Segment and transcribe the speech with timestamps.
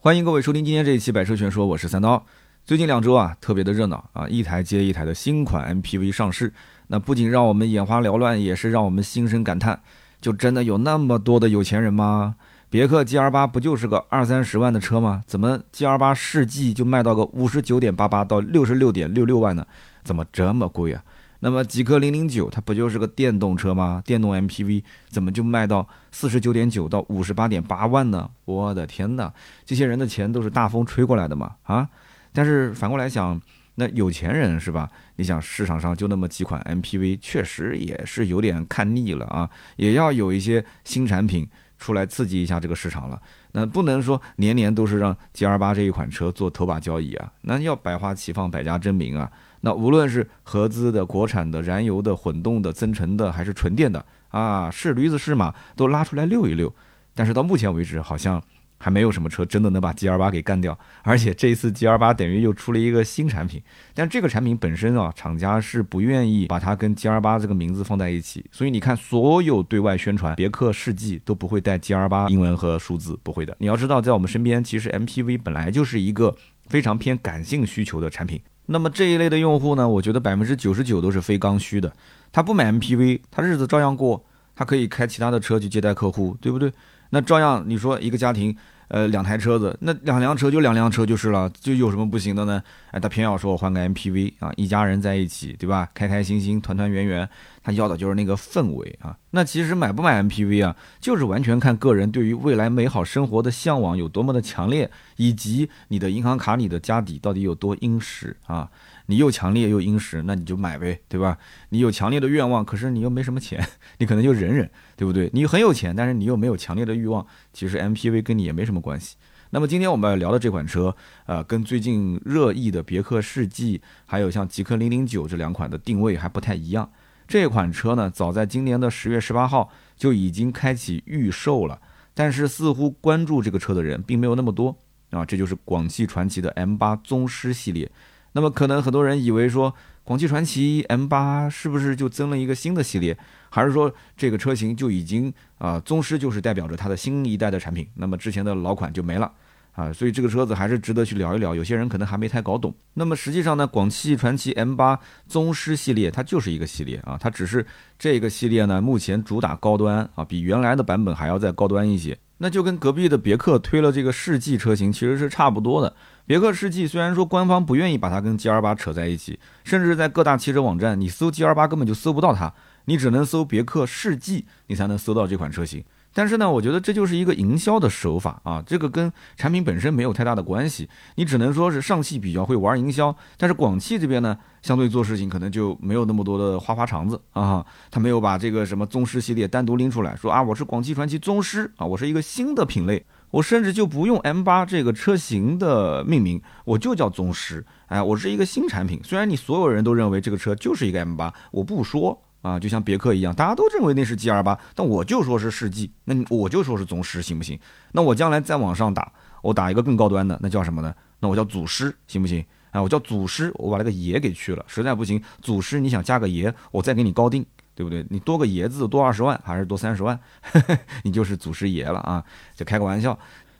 [0.00, 2.24] 欢迎各位收听今天这一期《百车全说》，我是三刀。
[2.64, 6.52] 最近两周啊，特别的热闹啊，一台接一台的新款 MPV 上市，
[6.86, 9.80] 那不仅让我们眼花缭乱，也是让我们心生感叹：
[10.20, 12.36] 就真的有那么多的有钱人吗？
[12.70, 15.24] 别克 GL 八不就是个二三十万的车吗？
[15.26, 19.66] 怎么 GL 八世纪就卖到个五十九点八八到六十六点六六万呢？
[20.04, 21.02] 怎么这么贵啊？
[21.40, 24.02] 那么极氪零零九它不就是个电动车吗？
[24.04, 28.28] 电动 MPV 怎么就卖到四十九点九到五十八点八万呢？
[28.44, 29.32] 我的天哪，
[29.64, 31.54] 这些人的钱都是大风吹过来的嘛？
[31.62, 31.88] 啊！
[32.32, 33.40] 但是反过来想，
[33.76, 34.90] 那有钱人是吧？
[35.16, 43.20] 你想市场上就那么几款 MPV，确实也是有点看腻了啊，也要有一些新产品出来刺激一下这个市场了。
[43.52, 49.30] 那不能说年年都是让 GL 八这一款车做头把交椅啊，那要百花齐放，百家争鸣啊。
[49.60, 56.72] 那无论是合资的、国产的、燃油的、混动的、增程的，还是纯电的啊，是驴子是马都拉出来溜一溜。
[57.14, 58.40] 但是到目前为止，好像
[58.78, 60.78] 还没有什么车真的能把 G R 八给干掉。
[61.02, 63.60] 而且这一次 G R 八等于又出了一个新产品，
[63.92, 68.44] 但这个产品本身啊，厂家是不愿意把它跟 G R 八这个名字放在一起。
[68.52, 73.56] 所以你看，所有对外宣传，别克世纪都不会带 G R 八英文和数字，不会的。
[73.58, 76.36] 你要知道，在我们身边，其实 M P V 本来就是一个
[76.68, 78.40] 非常偏感性需求的产品。
[78.70, 81.90] 那么这一类的用户呢，我觉得百分之九十九都是非刚需的。
[82.30, 84.22] 他不买 MPV，他日子照样过，
[84.54, 86.70] 他可以开其他的车去接待客户，对不对？
[87.10, 88.54] 那照样，你说一个家庭。
[88.88, 92.62] 呃，两台车子，那两辆车就两辆车就是了，就有什么不行的呢？
[92.90, 95.88] 哎，他偏要说我换个 MPV 啊，一家人在一起，对吧？
[95.92, 97.28] 开开心心，团团圆圆，
[97.62, 99.16] 他要的就是那个氛围啊。
[99.32, 108.70] 那其实买不买 MPV 啊，就是完全看个人对于未来美好生活的向往有多么的强烈，以及你的银行卡里的家底到底有多殷实啊。
[109.10, 111.38] 你又强烈又殷实，那你就买呗，对吧？
[111.70, 113.66] 你有强烈的愿望，可是你又没什么钱，
[113.98, 115.30] 你可能就忍忍，对不对？
[115.32, 119.16] 你很有钱，但是你又没有强烈的欲望，其实 MPV 跟你也没什么关系。
[119.50, 120.94] 那么今天我们要聊的这款车，
[121.26, 126.90] 呃，跟最近热议的别克世纪，还有像极氪零零九这两款的定位还不太一样。
[127.28, 131.80] 这款车呢，早在今年的十月十八号就已经开启预售了，
[132.12, 134.76] 但是似乎关注这个车的人并没有那么多
[135.10, 135.24] 啊。
[135.24, 137.88] 这就是广汽传祺的 M8 宗师系列。
[138.32, 139.74] 那么可能很多人以为说，
[140.04, 143.16] 广汽传祺 M8 是不是就增了一个新的系列，
[143.50, 149.30] 还是说这个车型就已经啊宗师就是代表着它的新一代的产品，那么之前的老款就没了
[149.72, 149.92] 啊？
[149.92, 151.54] 所以这个车子还是值得去聊一聊。
[151.54, 152.74] 有些人可能还没太搞懂。
[152.94, 157.66] 那么实际上呢，广汽传祺 M8 宗师系列它就是一个系列啊，它只是
[157.98, 162.16] 这个系列呢目前主打高端啊，比原来的版本还要再高端一些。
[162.40, 165.92] 那就跟隔壁的别克推了这个世纪车型其实是差不多的。
[166.28, 172.52] 别克世纪虽然说官方不愿意把它跟 G L 八扯在一起，甚至在各大汽车网站你搜 G L 八根本就搜不到它，
[172.84, 175.82] 你只能搜别克世纪，你才能搜到这款车型。
[176.12, 180.86] 但是呢，我觉得这就是一个营销的手法啊，这个跟产品本身没有太大的关系。
[181.14, 187.64] 你只能说是上汽比较会玩营销，但是广汽这边呢，相对做事情可能就没有那么多的花花肠子啊。
[187.90, 197.64] 他没有把这个什么宗师系列单独拎出来说啊，我是广汽传祺宗师啊，我是一个新的品类，我甚至就不用 M 八这个车型的命名，我就叫宗师。
[197.86, 202.22] 哎，我是一个新产品，虽然你所有人都认为这个车就是一个 M 八，我不说。
[202.40, 207.58] 啊，就像别克一样，大家都认为那是 G L 八，但我就说是世纪，那我就说是宗师，行不行？
[207.90, 209.12] 那我将来再往上打，
[209.42, 210.94] 我打一个更高端的，那叫什么呢？
[211.18, 212.42] 那我叫祖师，行不行？
[212.70, 217.44] 哎，我叫祖师，我把那个爷给去了，实在不行，祖师你想加个爷，我再给你高定，
[217.78, 218.04] 对不对？
[218.10, 220.18] 你多个爷字多二十万还是多三十万，
[221.04, 222.24] 你就是祖师爷了啊！
[222.56, 223.16] 就开个玩笑。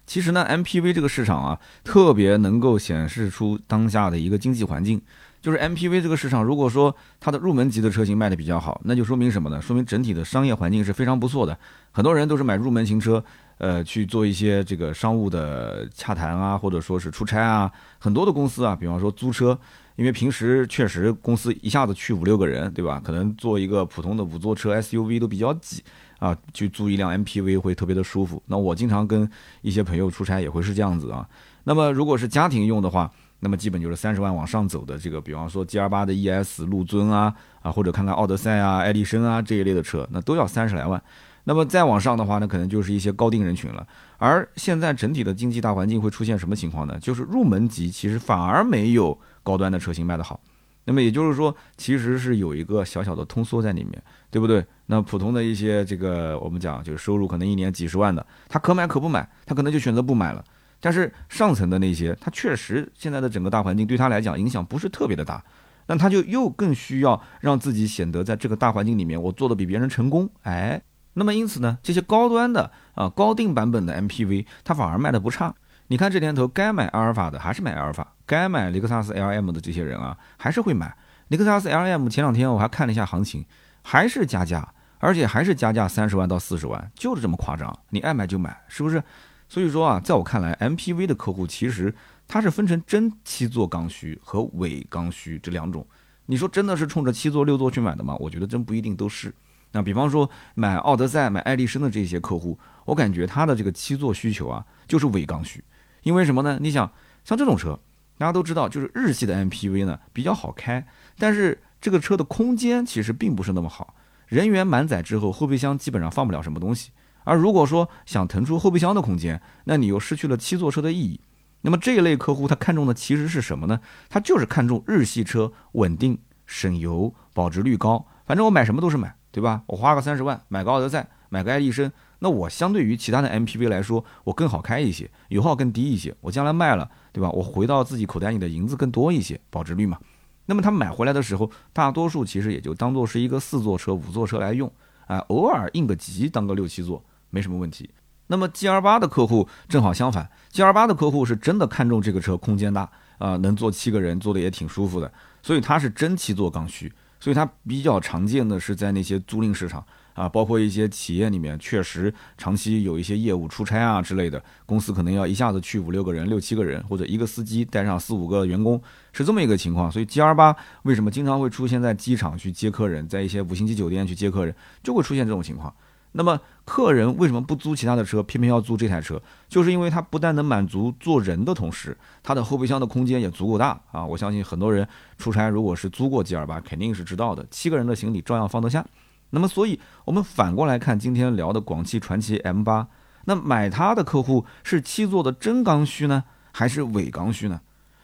[0.06, 5.00] 其实呢，M P V 这个市场啊，特别能够显示出当下的一个经济环境。
[5.40, 9.62] 就是 MPV 这个市场，如果说它的入门级的车型卖的比较好，那就说明什么呢？
[9.62, 11.56] 说明整体的商业环境是非常不错的。
[11.92, 13.24] 很多人都是买入门型车，
[13.58, 17.70] 呃，去做一些这个商务的洽谈啊，或者说是出差啊。
[18.00, 19.56] 很多的公司啊，比方说租车，
[19.98, 23.02] 因为平时确实公司一下子去五六个人，对吧？
[23.04, 25.82] 可能坐一个普通的五座车 SUV 都比较挤
[26.20, 28.40] 啊，去租一辆 MPV 会特别的舒服。
[28.46, 29.28] 那我经常跟
[29.60, 31.28] 一些朋友出差也会是这样子啊。
[31.64, 33.10] 那么如果是家庭用的话，
[33.40, 41.02] 那么基本就是三十万往上走的这个，比方说 G L 八的 E S 陆尊啊啊，或者看看奥德赛啊、爱丽绅啊这一类的车，那都要三十来万。
[41.42, 43.84] 那么再往上的话，那可能就是一些高定人群了。
[44.18, 46.98] 而现在整体的经济大环境会出现什么情况呢？
[47.00, 49.18] 就是入门级其实反而没有
[49.48, 50.38] 高端的车型卖得好。
[50.84, 54.64] 那么也就是说，其实是有一个小小的通缩在里面，对不对？
[54.86, 60.44] 那普通的一些这个我们讲就是收入可能一年几十万的，他可买可不买，他可能就选择不买了。
[60.80, 65.42] 但是上层的那些，他确实现在的整个大环境对他来讲影响不是特别的大，
[65.88, 70.80] 那他就又更需要让自己显得在这个大环境里面我做的比别人成功，哎，
[71.14, 75.54] 那么因此呢，这些高端的啊高定版本的 MPV 它反而卖的不差。
[75.90, 80.94] 你看这年头，该买阿尔法的还是买阿尔法，该买雷克萨斯 LM 的这些人啊，还是会买
[81.28, 82.10] 雷克萨斯 LM。
[82.10, 83.44] 前两天我还看了一下行情，
[83.82, 87.74] 还是加价，而且还是加价三十万到四十万，就是这么夸张。
[87.88, 89.02] 你爱买就买，是不是？
[89.48, 91.94] 所以说啊，在我看来，MPV 的客户其实
[92.26, 95.86] 它是分成真七座刚需和伪刚需这两种。
[96.26, 98.14] 你说真的是冲着七座六座去买的吗？
[98.20, 99.34] 我觉得真不一定都是。
[99.72, 105.64] 那比方说买奥德赛、买爱丽绅的这些客户，我感觉他的这个七座需求啊，就是伪刚需。
[106.08, 106.56] 因为什么呢？
[106.58, 106.90] 你想，
[107.22, 107.78] 像这种车，
[108.16, 110.86] 大家都知道，就是日系的 MPV 呢比较好开，
[111.18, 113.94] 但是这个车的空间其实并不是那么好。
[114.26, 116.92] 人员满载之后，后备箱基本上放不了什么东西。
[117.24, 121.20] 而如果说想腾出后备箱的空间，那你又失去了七座车的意义。
[121.60, 123.78] 那么这一类客户他看中的其实是什么呢？
[124.08, 128.06] 他就是看中日系车稳定、省油、保值率高。
[128.24, 129.62] 反正我买什么都是买，对吧？
[129.66, 131.90] 我花个三十万买个奥德赛，买个爱丽绅。
[132.20, 136.14] 那我相对于其他的 MPV 来说，我更好开一些，油耗更低一些。
[136.20, 137.30] 我将来卖了，对吧？
[137.30, 139.98] 我回到自己口袋里的银子更多一些，保值率嘛。
[140.46, 144.72] 那么他买回来的时候，大多数其实也就当做是一个四座车、五座车来用
[145.06, 147.88] 啊，偶尔应个急当个六七座没什么问题。
[148.26, 155.10] 那么 GR 八的客户正好相反，GR 八的客户是真的看中这个车空间大啊，能坐七个人，坐的也挺舒服的，
[155.42, 159.84] 所以他是真七座刚需，所以它比较常见的是在那些租赁市场。
[160.18, 168.82] 啊，包括一些企业里面确实长期有一些业务出差啊之类的，公司可能要一下子去五六个人、六七个人，或者一个司机带上四五个员工，
[169.12, 169.88] 是这么一个情况。
[169.92, 175.72] 所以 G R 八为什么经常会出现在机场去接客人，在一些五星级酒店去接客人，就会出现这种情况。
[176.10, 179.22] 那么客人为什么不租其他的车，偏偏要租这台车？
[179.48, 184.04] 就是因为它不但能满足坐人的同时，它的后备箱的空间也足够大啊！
[184.04, 188.84] 我相信很多人出差如果是租过 G R 八，肯定是知道的，七个人的行李照样放得下。
[189.30, 192.88] 那么，所以我们反过来看今天聊的广汽传祺 M 八，
[193.26, 197.60] 那买它的客户是七座的真刚需呢，还是伪刚需呢？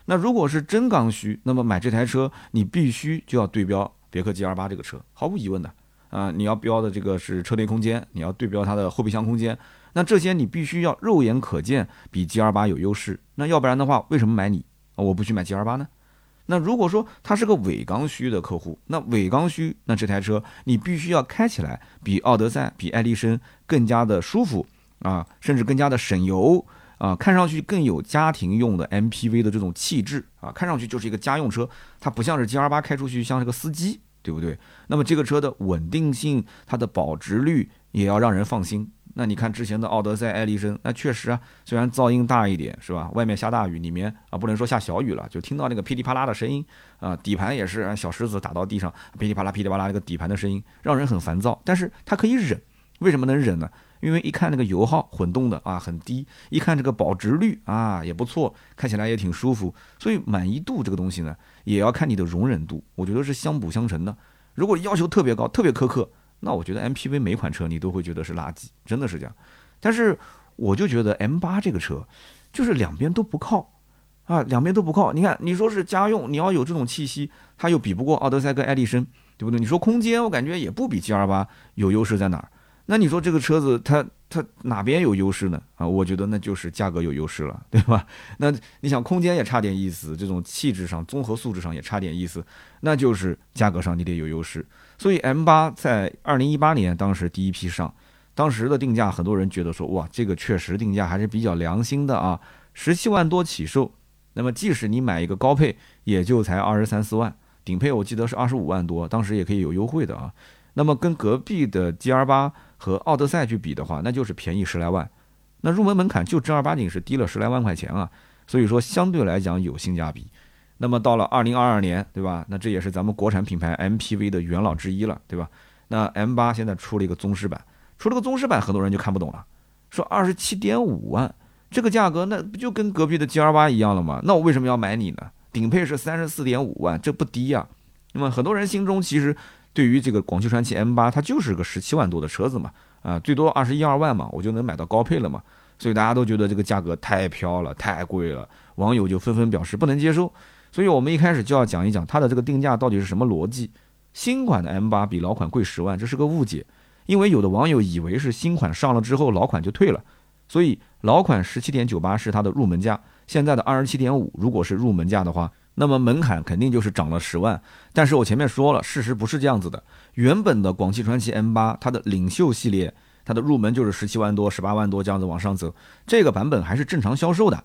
[0.06, 5.72] 那如果是真刚需，那么买这台车你必须就要对标别克 GL 八这个车，毫无疑问的
[6.10, 9.58] 啊，你要标的这个是车内空间，你要对标它的后备箱空间，
[9.94, 14.64] 那这些你必须要肉眼可见比 GL 八有优势，那要不然的话，为什么买你？
[14.96, 15.88] 我不去买 GL 八呢？
[16.46, 24.66] 那如果说他是个伪刚需的客户，那伪刚需，那这台车你必须要开起来比奥德赛、比爱丽绅更加的舒服
[25.00, 26.64] 啊，甚至更加的省油
[26.98, 31.68] 啊，看上去更有家庭用的 MPV 的这种气质啊，看上去就是一个家用车，
[31.98, 34.58] 它不像是 G R 八开出去像是个司机，对不对？
[34.88, 38.90] 那么这个车的稳定性、它的保值率也要让人放心。
[39.14, 43.08] 那你看之前的奥德赛、爱丽绅，那确实啊，虽然噪音大一点，是吧？
[43.14, 46.64] 外面下大雨，里面啊不能说下小雨了，就听到那个噼里啪啦的声音
[46.98, 51.60] 啊，底盘也是小石子打到地上，噼里啪啦、噼里啪啦那个底盘的声音，让人很烦躁。
[51.64, 52.60] 但是它可以忍，
[52.98, 53.70] 为什么能忍呢？
[54.00, 59.72] 因为一看那个油耗混动的啊很低，一看这个保值率啊也不错，看起来也挺舒服。
[59.98, 64.16] 所以满意度这个东西呢，也要看你的容忍度，我觉得是相辅相成的。
[64.54, 66.10] 如果要求特别高、特别苛刻。
[66.44, 69.34] 那我觉得 MPV 每款车你都会觉得是垃圾，真的是这样。
[69.80, 70.16] 但是
[70.56, 72.06] 我就觉得 M8 这个车，
[72.52, 73.80] 就是两边都不靠
[74.24, 75.12] 啊，两边都不靠。
[75.12, 79.04] 你看，你说是家用，你要有这种气息，它又比不过奥德赛跟爱丽绅，
[79.36, 79.58] 对不对？
[79.58, 82.48] 你说空间，我感觉也不比 GL8 有优势在哪儿。
[82.86, 85.60] 那你说这个车子它它哪边有优势呢？
[85.76, 88.06] 啊，我觉得那就是价格有优势了，对吧？
[88.38, 92.44] 那你想空间也差点意思，这种气质上、综合素质上也差点意思，
[92.80, 94.64] 那就是价格上你得有优势。
[94.98, 97.92] 所以 M 八在二零一八年当时第一批上，
[98.34, 102.40] 当时的定价很多人觉得说哇，这个确实定价还是比较良心的啊，
[102.72, 103.92] 十七万多起售。
[104.34, 110.32] 那么即使你买一个高配，也就才二十三四万，顶配我记得是二十五万多，当时也可以有优惠的啊。
[110.74, 115.08] 那么跟隔壁的 G R 八和奥德赛去比的话，那就是便宜十来万，
[115.60, 118.10] 那入门门槛就正儿八经是低了十来万块钱啊。
[118.46, 120.26] 所以说相对来讲有性价比。
[120.78, 122.44] 那么到了二零二二年，对吧？
[122.48, 125.48] 那这也是咱们国产品牌 MPV 的元老之一了，对吧？
[125.88, 127.60] 那 M 八现在出了一个宗师版，
[127.98, 129.44] 出了个宗师版，很多人就看不懂了，
[129.90, 131.32] 说二十七点五万
[131.70, 134.20] 这个价格，那不就跟隔壁的 G R 八一样了吗？
[134.24, 135.30] 那我为什么要买你呢？
[135.52, 137.66] 顶配是三十四点五万，这不低呀。
[138.12, 139.36] 那么很多人心中其实
[139.72, 145.42] 对于这个广汽传祺 M 八，它就是个十七万多的车子嘛，啊，最多二十一二万嘛，我就能买到高配了嘛。
[145.78, 150.32] 所以大家都觉得这个价格太飘了，太贵了，网友就纷纷表示不能接受。
[150.74, 153.70] 所以，我们一开始就要讲一讲它的这个定价到底是什么逻辑。
[154.12, 156.66] 新款的 M8 比老款贵十万，这是个误解。
[157.06, 160.02] 因为有的网友以为是新款上了之后老款就退了，
[160.48, 167.62] 所以老款十七点九八是它的入门价，现在的二十七点五如果是入门价的话，那么门槛肯定就是涨了十万。
[167.92, 169.80] 但是我前面说了，事实不是这样子的。
[170.14, 172.92] 原本的广汽传祺 M8 它的领袖系列，
[173.24, 175.72] 它的入门就是十七万多、十八万多这样子往上走，
[176.04, 177.62] 这个版本还是正常销售的。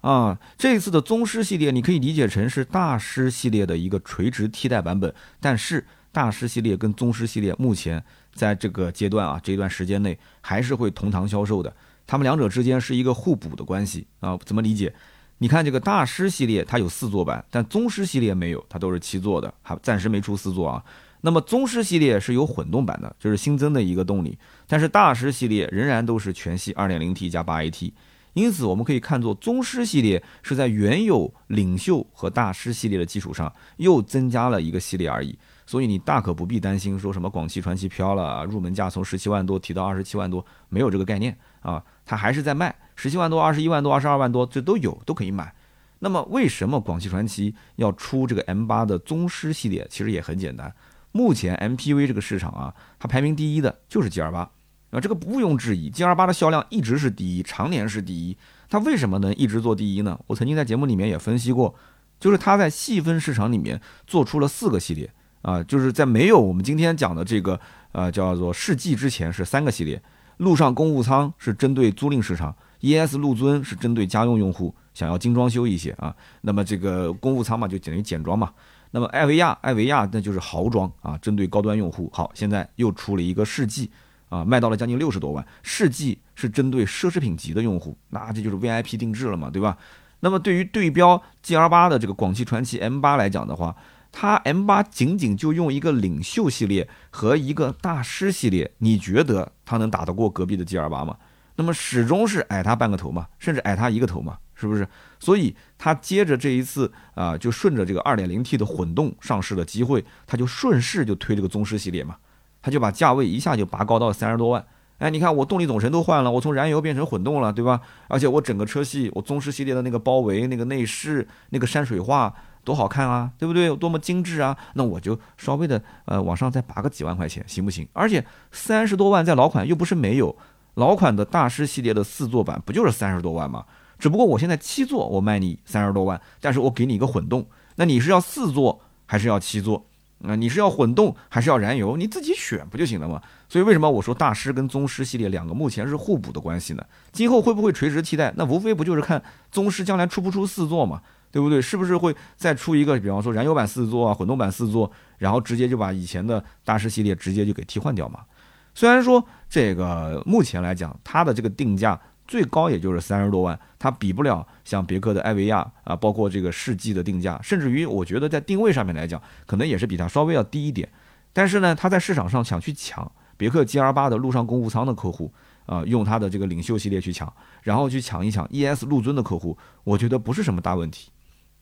[0.00, 8.02] 啊，这一次的宗师系列你可以理解成是大师系列的一个垂直替代版本，但是大师系列跟宗师系列目前
[8.32, 11.74] 在这个阶段啊，这一段时间内还是会同堂销售的，
[12.06, 14.92] 他们两者之间是一个互补的关系啊，怎么理解？
[15.38, 20.82] 你看这个大师系列它有四座版，但宗师系列没有，它都是七座的，还暂时没出四座啊。
[21.22, 27.92] 那么宗师系列是有混动版的，就是新增的一个动力，但是大师系列仍然都是全系 2.0T 加 8AT。
[28.34, 35.36] 因此，我们可以看作宗师系列是在原有领袖和大师系列的基础上又增加了一个系列而已。
[35.66, 45.54] 所以你大可不必担心说什么广汽传祺飘了，入门价从十七万多提到二十七万多，没有这个概念啊，它还是在卖十七万多、二十一万多、二十二万多，这都有，都可以买。
[46.00, 49.86] 那么为什么广汽传祺要出这个 M8 的宗师系列？
[49.90, 50.74] 其实也很简单。
[51.12, 54.50] 目前 MPV 这个市场啊，它排名第一的就是 G 二八
[54.90, 58.36] 啊，这个毋庸置疑，G 二八的销量一直是第一，常年是第一。
[58.68, 60.18] 它为什么能一直做第一呢？
[60.26, 61.74] 我曾经在节目里面也分析过，
[62.18, 65.10] 就是它在细分市场里面做出了四个系列
[65.42, 67.58] 啊，就是在没有我们今天讲的这个
[67.92, 70.00] 呃叫做世纪之前是三个系列，
[70.36, 78.52] 陆上公务舱是针对租赁市场，ES 陆尊是针对家用用户想要精装修一些啊，那么这个公务舱嘛就等于简装嘛。
[78.92, 82.10] 那么艾维亚，艾维亚那就是豪装啊，针对高端用户。
[82.12, 83.88] 好，现在又出了一个世纪，
[84.30, 85.46] 啊，卖到了将近六十多万。
[85.62, 89.76] 世纪是针对奢侈品级的用户，那这就是 VIP 定制了嘛，对吧？
[90.20, 93.76] 那么对于对标 GL8 的这个广汽传祺 M8 来讲的话，
[94.10, 101.18] 它 M8 仅仅就用一个领袖系列和一个大师系列，你觉得它能打得过隔壁的 GL8 吗？
[101.56, 104.38] 那么始终是矮它半个头嘛，甚至矮它一个头嘛。
[104.54, 104.86] 是不是？
[105.18, 112.14] 所以它接着这一次啊，就顺着这个二点零 T 的混动上市的机会，它就顺势就推这个宗师系列嘛，
[112.62, 114.64] 他就把价位一下就拔高到三十多万。
[114.98, 117.80] 哎，你看我动力总成都换了，我从燃油变成混动了，对吧？
[118.06, 123.74] 而且我整个车系，我宗师系列的那个包围、那个内饰、那个山水画多好看啊，对不对？
[123.76, 124.54] 多么精致啊！
[124.74, 127.88] 那我就稍微的呃往上再拔个几万块钱，行不行？
[127.94, 130.36] 而且三十多万在老款又不是没有，
[130.74, 133.64] 老款的大师系列的四座版不就是三十多万吗？
[133.98, 139.86] 只不过我现在七座，我卖你三十多万，但是我给你一个混动，那你是要四座还是要七座？
[140.24, 141.96] 啊，你是要混动还是要燃油？
[141.96, 143.20] 你自己选不就行了吗？
[143.48, 146.84] 所以为什么我说大师跟宗师系列两个目前是互补的关系呢？
[147.10, 148.32] 今后会不会垂直替代？
[148.36, 151.00] 那无非不就是看宗师将来出不出四座嘛，
[151.30, 151.60] 对不对？
[151.60, 158.20] 是不是会再出一个，比方说燃油版四座啊，混动版四座，然后直接就把以前的大师系列直接就给替换掉嘛？
[158.74, 162.00] 虽然说这个目前来讲，它的这个定价。
[162.28, 170.86] 最高也就是三十多万，它比不了像别克的艾维亚啊，包括这个世纪的定价，甚至于我觉得在定位上面来讲，可能也是比它稍微要低一点。
[171.32, 175.32] 但是呢，它在市场上想去抢别克 GL 八的陆上公务舱的客户
[175.64, 177.32] 啊，用它的这个领袖系列去抢，
[177.62, 181.10] 然后去抢一抢 ES 陆尊的客户，我觉得不是什么大问题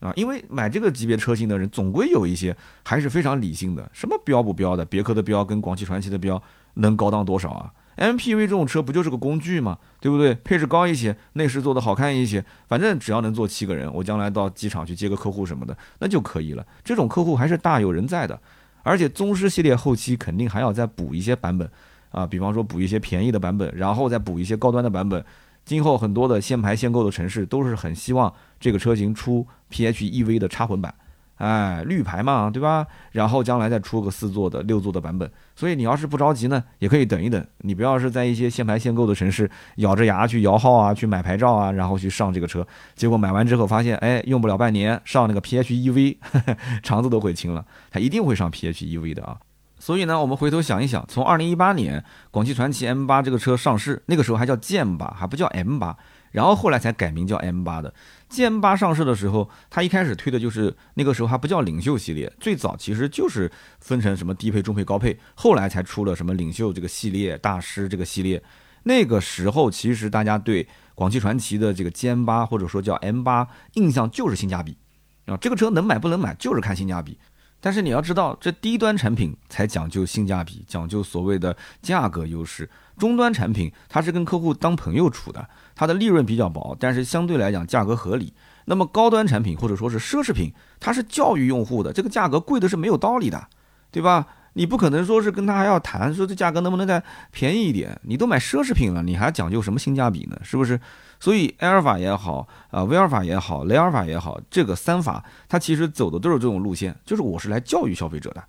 [0.00, 6.42] 啊，因为买这个级别车型的人总归有一些还是非常理性的，什么标不标的，别克的标跟广汽传祺的标
[6.74, 9.76] 能高档多少啊？MPV 这种车不就是个工具吗？
[10.00, 10.34] 对不对？
[10.36, 16.66] 配置高一些，内饰做的好看一些，反正只要能坐七个人，我将来到机场去接个客户什么的，那就可以了。
[16.82, 18.40] 这种客户还是大有人在的。
[18.84, 21.70] 而且宗师系列后期肯定还要再补一些版本
[22.10, 25.22] 啊，比方说补一些便宜的版本，然后再补一些高端的版本。
[25.64, 30.94] 今后很多的限牌限购的城市都是很希望这个车型出 PHEV 的插混版。
[31.36, 32.86] 哎，绿牌嘛，对吧？
[33.12, 35.30] 然后将来再出个四座的、六座的版本。
[35.58, 37.44] 所以你要是不着急呢，也可以等一等。
[37.62, 46.18] 你不要是在一些限牌限购的城市咬着牙去摇号啊，去买牌照啊，然后去上这个车，结果买完之后发现，哎，用不了半年，上那个 PHEV，
[46.84, 47.66] 肠子都悔青了。
[47.90, 49.36] 它一定会上 PHEV 的啊。
[49.80, 55.96] 所以呢，我们回头想一想，从二零一八年广汽传祺 M 八这个车上市，那个时候还叫剑八，还不叫 M 八。
[56.38, 57.92] 然后后来才改名叫 M 八的。
[58.28, 68.40] G M 八上市的时候，它一开始推的就是那个时候还不叫领袖系列，最早其实就是分成什么低配、中配、高配，后来才出了什么领袖这个系列、大师这个系列。
[68.84, 74.78] 那个时候其实大家对广汽传祺的这个 G M 八或者说叫 M 八印象就是性价比
[75.26, 77.18] 啊，这个车能买不能买就是看性价比。
[77.60, 82.70] 但是你要知道，这低端产品才讲究性价比，讲究所谓的价格优势。
[82.98, 88.34] 终端产品它是跟客户当朋友处的，它的利润比较薄，但是相对来讲价格合理。
[88.66, 93.46] 那么高端产品或者说是奢侈品，它是教育用户的，这个价格贵的是没有道理的，
[93.90, 94.26] 对吧？
[94.54, 97.00] 你不可能说是跟他还要谈说这价格能不能再
[97.30, 97.98] 便宜一点？
[98.02, 100.36] 你都买奢侈品了，你还讲究什么性价比呢？
[100.42, 100.80] 是不是？
[101.20, 108.42] 所以埃尔法也好，啊，威尔法也好，雷尔法也好，这个三法它其实走的都是这种路线，就是我是来教育消费者的。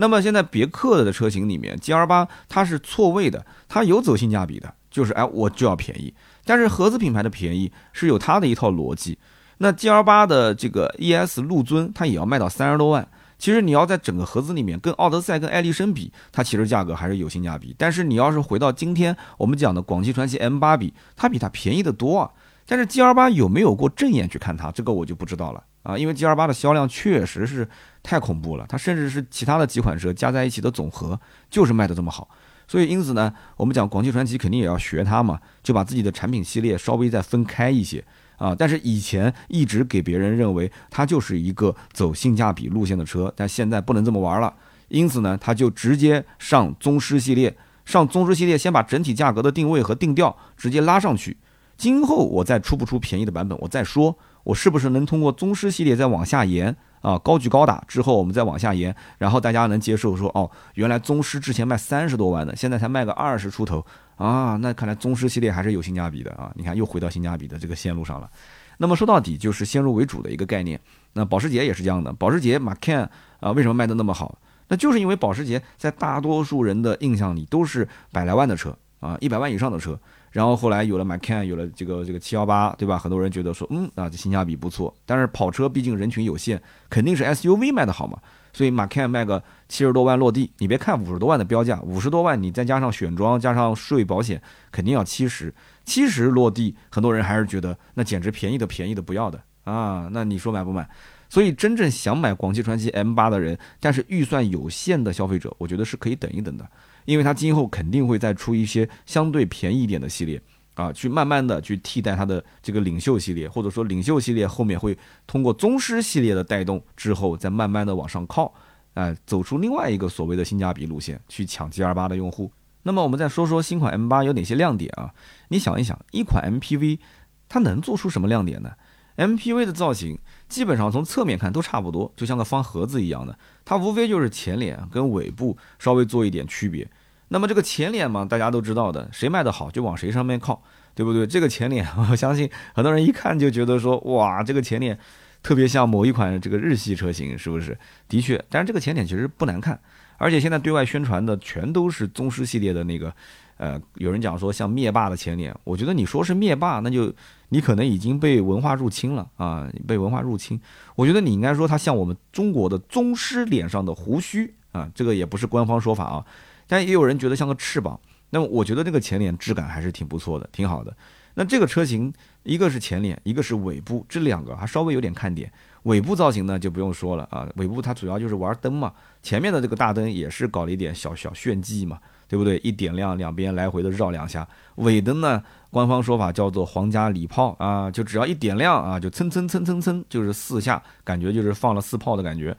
[0.00, 6.12] 那么现在别克的车型里面，G L 八它是错位的，它有走性价比的，就是哎我就要便宜。
[6.46, 9.18] 但是合资品牌的便宜是有它的一套逻辑。
[9.58, 13.06] 那 G L 八的这个 E S 陆尊，它也要卖到三十多万。
[13.38, 17.74] 其实你要在整个合资里面跟奥德赛、跟艾力绅比，它其实价格还是有性价比。
[17.76, 22.30] 但是你要是回到今天我们讲的广汽传祺 M 八比，它比它便宜的多啊。
[22.66, 25.98] 但是 G L 八有没有过正眼去看它，这个我就不知道了啊。
[25.98, 27.68] 因为 G L 八的销量确实是
[28.02, 31.18] 太恐怖了，它甚至是其他的几款车加在一起的总和
[31.50, 32.28] 就是卖的这么好。
[32.66, 38.04] 所以因此呢，我们讲广汽传祺肯定也要学它嘛，就把自己的产品系列稍微再分开一些。
[38.36, 44.54] 啊，但是以前一直给别人认为它就是一个走性价比路线的车，但现在不能这么玩了。
[44.88, 47.54] 因此呢，它就直接上宗师系列，
[47.84, 51.36] 上宗师系列，先把整体价格的定位和定调直接拉上去。
[51.76, 57.18] 今后我再出不出便宜的版本，我再说，我是不是能通过宗师系列再往下延啊？
[57.18, 63.84] 高举高打之后，我们再往下延，然后大家能接受说，哦，原来宗师之前卖三十多万的，现在才卖个二十出头。
[64.16, 66.52] 啊，那看来宗师系列还是有性价比的啊！
[66.54, 68.28] 你看，又回到性价比的这个线路上了。
[68.76, 70.78] 那么说到底就是先入为主的一个概念。
[71.14, 73.08] 那保时捷也是这样的，保时捷 Macan
[73.40, 74.38] 啊，为什么卖的那么好？
[74.68, 79.98] 那就是因为保时捷在大多数人的印象里都是百来万的车啊，一百万以上的车。
[80.30, 82.98] 然后后来有了 Macan，有了这个这个七幺八，对吧？
[82.98, 84.94] 很多人觉得说，嗯啊，这性价比不错。
[85.04, 88.18] 但是跑车毕竟人群有限，肯定是 SUV 卖的好嘛。
[88.52, 100.88] 所以 Macan 卖个七十多万落地，你别看五十多万的标价，五十多万你再加上选装加上税保险，肯定要七十，七十落地，很多人还是觉得那简直便宜的便宜的不要的啊，那你说买不买？
[101.28, 106.68] 所以真正想买广汽传祺 M 八的人，但是预算有限的消费者，我觉得是可以等一等的，
[107.04, 110.40] 因为它今后肯定会再出一些相对便宜一点的系列。
[110.74, 118.50] 啊，去慢慢的去替代它的这个领袖系列，或者说领袖系列后面会通过宗师系列的带动之后，再慢慢的往上靠，
[118.94, 122.50] 啊，走出另外一个所谓的性价比路线，去抢 G 二八的用户。
[122.82, 125.12] 那么我们再说说新款 M 八有哪些亮点啊？
[125.48, 126.98] 你想一想，一款 MPV
[127.46, 128.70] 它能做出什么亮点呢
[129.18, 136.88] ？MPV 的造型基本上从侧面看都差不多，就像个方盒子一样的，它无非就是前脸跟尾部稍微做一点区别。
[137.32, 140.60] 那么这个前脸嘛，大家都知道的，谁卖的好就往谁上面靠，
[140.94, 141.24] 对不对？
[141.24, 144.98] 这个前脸， 我相信很多人一看就觉得说，哇，这个前脸
[145.40, 147.78] 特别像某一款这个日系车型，是不是？
[148.08, 149.80] 的确，但是这个前脸其实不难看，
[150.18, 153.14] 而且现在对外宣传的全都是宗师系列的那个，
[153.58, 157.14] 呃，有人讲说像灭霸的前脸，我觉得你说是灭霸，那就
[157.50, 160.60] 你可能已经被文化入侵了啊，被文化入侵。
[160.96, 166.24] 我觉得你应该说它像我们中国的宗师脸上的胡须啊，这个也不是官方说法啊。
[166.66, 167.98] 但也有人觉得像个翅膀，
[168.30, 170.96] 那么我觉得这个前脸质感还是挺不错的，挺好的。
[171.34, 175.50] 那这个车型，一个是前脸，一个是尾部，这两个还稍微有点看点。
[175.84, 182.58] 尾部造型呢就不用说了啊，尾部它主要就是玩灯嘛，前面的这个大灯也是搞了一点小小炫技嘛，对不对？
[182.58, 184.46] 一点亮，两边来回的绕两下。
[184.74, 192.54] 尾灯呢，官方说法叫做皇家礼炮啊，就只要一点亮啊，就蹭蹭蹭蹭蹭，就是四下，感觉就是放了四炮的感觉。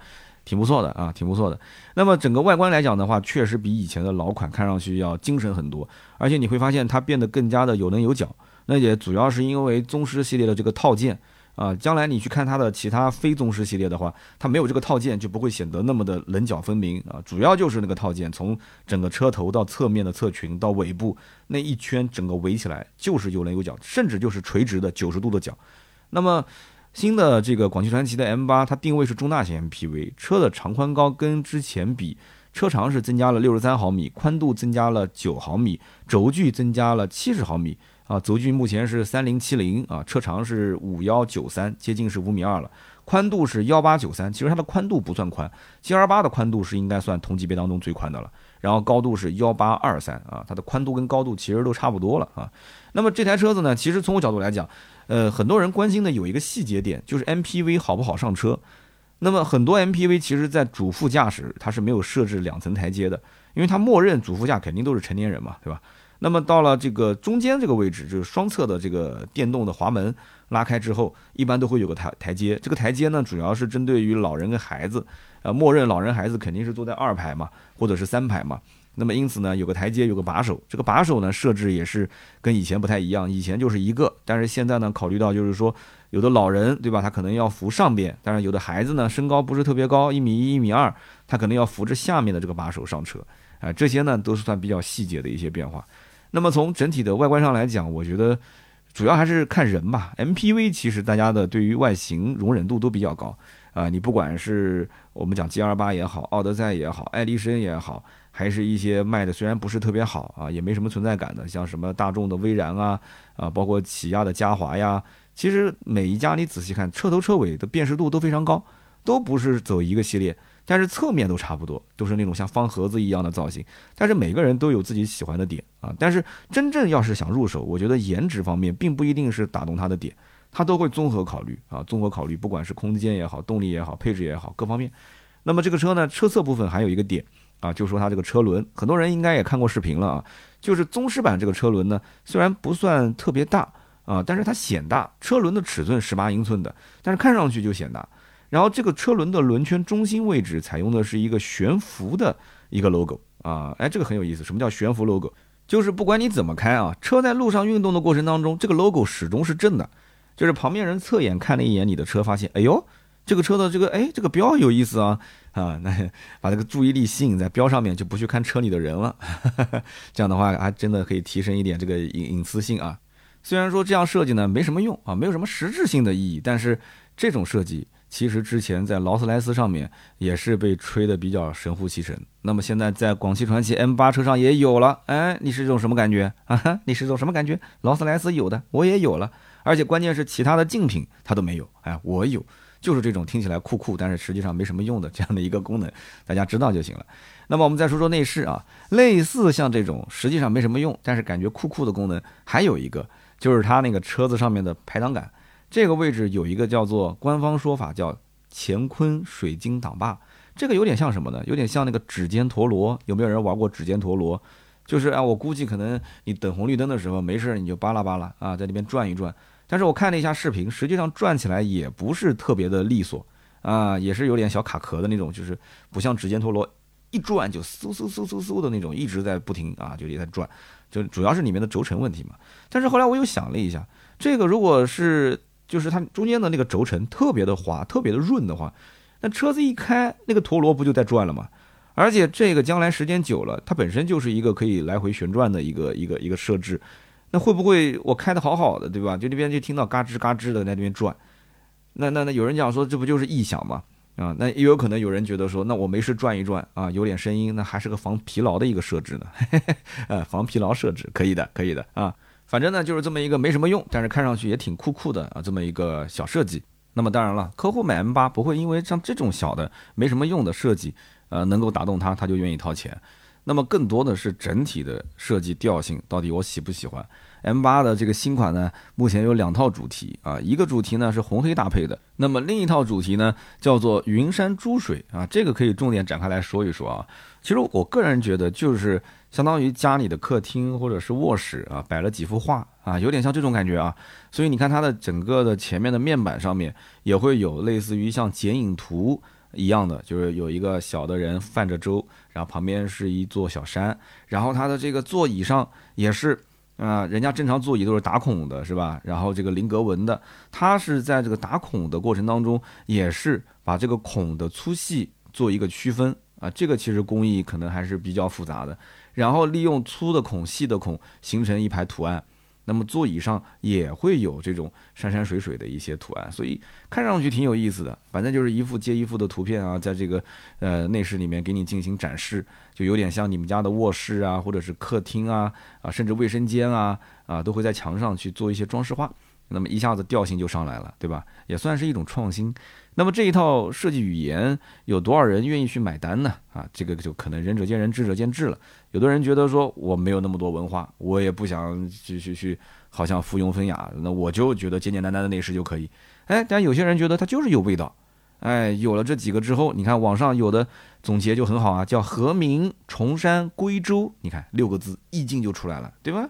[0.51, 1.57] 挺不错的啊，挺不错的。
[1.93, 5.87] 那么整个外观来讲的话，确实比以前的老款看上去要精神很多，
[6.17, 8.35] 而且你会发现它变得更加的有棱有角。
[8.65, 11.17] 那也主要是因为宗师系列的这个套件
[11.55, 17.21] 啊，将来你去看它的其他非宗师系列的话，它没有这个套件就不会显得那么的棱角分明啊。
[17.23, 21.15] 主要就是那个套件，从整个车头到侧面的侧裙到尾部
[21.47, 25.57] 那一圈整个围起来就是有棱有角，甚至就是垂直的九十度的角。
[26.09, 26.43] 那么。
[26.93, 32.17] 新的这个广汽传祺的 M 八，它定位是中大型 MPV，车的长宽高跟之前比，
[32.51, 37.77] 车长是增加了六十三毫米，宽度增加了九毫米，轴距增加了七十毫米
[38.07, 42.69] 啊，轴距目前是三零七零啊，车长是五幺九三，接近是五米二了，
[43.05, 45.49] 宽度是幺八九三，其实它的宽度不算宽
[45.81, 52.51] ，G R 八的宽度是应该算同级别当中最宽的了，然后高度是幺八二三啊，它的宽度跟高度其实都差不多了啊，
[52.91, 54.67] 那么这台车子呢，其实从我角度来讲。
[55.11, 58.57] 呃，很多人关心的有一个细节点，就是 MPV 好不好上车。
[59.19, 63.21] 那么很多 MPV 其实，在主副驾驶它是没有设置两层台阶的，
[63.53, 65.81] 因为它默认主副驾肯定都是成年人嘛，对吧？
[66.19, 70.15] 那么到了这个中间这个位置，就是双侧的这个电动的滑门
[70.47, 72.57] 拉开之后，一般都会有个台台阶。
[72.61, 75.05] 这个台阶呢，主要是针对于老人跟孩子，
[75.41, 78.61] 呃，默认老人孩子肯定是坐在二排嘛，或者是三排嘛。
[78.95, 80.61] 那么因此呢，有个台阶，有个把手。
[80.67, 82.07] 这个把手呢，设置也是
[82.41, 83.29] 跟以前不太一样。
[83.29, 85.73] 以前就是一个，但是现在呢，考虑到就是说，
[86.09, 90.93] 有的老人对吧，他可能要扶上边；当然有的孩子呢，身高不是特别高，一米一、一米二，
[91.25, 93.19] 他可能要扶着下面的这个把手上车。
[93.59, 95.85] 啊，这些呢都是算比较细节的一些变化。
[96.31, 98.37] 那么从整体的外观上来讲，我觉得
[98.91, 100.13] 主要还是看人吧。
[100.17, 103.37] MPV 其实大家的对于外形容忍度都比较高
[103.73, 108.03] 啊，你不管是我们讲 G 二八也好，奥德赛也好，爱丽绅也好。
[108.31, 112.99] 还是一些卖的虽然不是特别好啊，也没什么存在感的，像什么大众的威然啊，
[113.35, 115.03] 啊，包括起亚的嘉华呀，
[115.35, 118.63] 其实每一家你仔细看，车头车尾的辨识度都非常高，
[119.03, 120.35] 都不是走一个系列。
[120.63, 123.65] 但是侧面都差不多，都是那种像方盒子一样的造型。
[123.95, 125.93] 但是每个人都有自己喜欢的点啊。
[125.97, 130.15] 但是真正要是想入手，我觉得颜值方面并不一定是打动他的点，
[130.51, 134.89] 他都会综合考虑啊，综合考虑，不管是空间也好，动力也好，配置也好，各方面。
[135.43, 137.25] 那么这个车呢，车侧部分还有一个点
[137.61, 140.25] 啊，就说它这个车轮，很多人应该也看过视频了啊。
[140.59, 143.71] 就是宗师版这个车轮呢，虽然不算特别大
[144.03, 145.09] 啊，但是它显大。
[145.21, 148.05] 车轮的尺寸十八英寸的，但是看上去就显大。
[148.49, 152.35] 然后这个车轮的轮圈中心位置采用的是一个悬浮的
[152.69, 154.43] 一个 logo 啊，哎，这个很有意思。
[154.43, 155.31] 什么叫悬浮 logo？
[155.65, 159.89] 就是不管你怎么开啊，车在路上运动的过程当中，这个 logo 始终是正的。
[160.35, 162.83] 就是旁边人侧眼看了一眼你的车，发现，哎呦，
[163.25, 165.19] 这个车的这个哎这个标有意思啊
[165.51, 169.15] 啊，那把这个注意力吸引在标上面，就不去看车里的人了。
[170.13, 172.99] 这样的话还真的可以提升一点这个隐隐私性啊。
[173.43, 176.79] 虽然说这样设计呢没什么用啊，没有什么实质性的意义，但是
[177.15, 177.87] 这种设计。
[178.09, 186.61] 其实之前在劳斯莱斯上面也是被吹得比较神乎其神，那么现在在广汽传祺 M8 车上也有了，哎，你是一种什么感觉啊？
[186.83, 187.57] 你是一种什么感觉？
[187.83, 189.31] 劳斯莱斯有的，我也有了，
[189.63, 192.45] 而且关键是其他的竞品它都没有，哎，我有，
[192.81, 195.89] 就是这种听起来酷酷，但是实际上没什么用的这样的一个功能，
[196.25, 197.05] 大家知道就行了。
[197.47, 203.07] 那么我们再说说内饰啊，类似像这种实际上没什么用，但是感觉酷酷的功能，还有一个
[203.39, 205.31] 就是它那个车子上面的排挡杆。
[205.69, 208.17] 这个位置有一个叫做官方说法叫
[208.51, 210.19] 乾坤水晶挡把，
[210.55, 211.41] 这个有点像什么呢？
[211.45, 212.99] 有点像那个指尖陀螺。
[213.05, 214.41] 有没有人玩过指尖陀螺？
[214.85, 219.33] 就是啊，我估计可能你等红绿灯的时候没事你就扒拉扒拉啊，在那边转一转。
[219.71, 223.25] 但是我看了一下视频，实际上转起来也不是特别的利索
[223.61, 225.57] 啊，也是有点小卡壳的那种，就是
[225.89, 226.69] 不像指尖陀螺
[227.11, 230.49] 一转就嗖嗖嗖嗖嗖的那种，一直在不停啊，就也在转，
[230.89, 232.35] 就主要是里面的轴承问题嘛。
[232.67, 233.87] 但是后来我又想了一下，
[234.19, 238.73] 这个如果是就是它中间的那个轴承特别的滑，特别的润的话，
[239.21, 241.47] 那车子一开，那个陀螺不就在转了吗？
[241.93, 246.79] 而且这个将来时间久了，它本身就是一个可以来回旋转的一个一个一个设置，
[247.31, 249.17] 那会不会我开的好好的，对吧？
[249.17, 251.15] 就那边就听到嘎吱嘎吱的在那边转，
[251.93, 253.83] 那那那有人讲说这不就是异响吗？
[254.17, 259.25] 啊，那也有可能有人觉得说，那我没事转一转啊，有点声音，那还是个防疲劳的一个设置呢，
[260.09, 262.13] 呃，防疲劳设置可以的，可以的啊。
[262.45, 266.61] 反正呢，就是这么一个没什么用，但是看上去也挺酷酷的啊，这么一个小设计。
[266.93, 270.93] 那么当然了，客户买 M8 不会因为像这种小的没什么用的设计，
[271.29, 272.95] 呃，能够打动他，他就愿意掏钱。
[273.43, 277.05] 那么更多的是整体的设计调性，到底我喜不喜欢
[277.43, 287.07] ？M8 的这个新款呢，目前有两套主题啊，一个主题呢是红黑搭配的，那么另一套主题呢叫做云山珠水啊，这个可以重点展开来说一说啊。
[287.41, 289.01] 其实我个人觉得就是。
[289.31, 293.95] 相当于家里的客厅或者是卧室啊，摆了几幅画啊，有点像这种感觉啊。
[294.29, 299.23] 所以你看它的整个的前面的面板上面也会有类似于像剪影图
[299.53, 306.39] 一样的，就是有一个小的人泛着舟，然后旁边是一座小山，然后它的这个座椅上也是
[306.77, 308.99] 啊，人家正常座椅都是打孔的，是吧？
[309.03, 310.19] 然后这个菱格纹的，
[310.51, 316.49] 它是在这个打孔的过程当中，也是把这个孔的粗细做一个区分啊。
[316.49, 318.77] 这个其实工艺可能还是比较复杂的。
[319.13, 322.23] 然后利用粗的孔、细的孔形成一排图案，
[322.71, 326.57] 那么座椅上也会有这种山山水水的一些图案，所以
[326.89, 327.97] 看上去挺有意思的。
[328.13, 330.23] 反正就是一幅接一幅的图片啊，在这个
[330.59, 339.13] 呃内饰里面给你进行展示，就有点像你们家的卧室啊，或者是客厅啊，啊，甚至卫生间啊，啊，都会在墙上去做一些装饰画，
[339.49, 341.25] 那么一下子调性就上来了，对吧？
[341.47, 342.55] 也算是一种创新。
[342.95, 346.33] 那么这一套设计语言有多少人愿意去买单呢？
[346.53, 348.57] 啊，这个就可能仁者见仁，智者见智了。
[348.91, 355.89] 有的人觉得说我没有那么多文化，我也不想去去去，好像附庸风雅，那我就觉得简简单单的内饰就可以。
[356.25, 357.95] 哎，但有些人觉得它就是有味道。
[358.41, 360.67] 哎，有了这几个之后，你看网上有的
[361.01, 366.27] 总结就很好啊，叫和鸣、崇山、归州，你看六个字意境就出来了，对吧？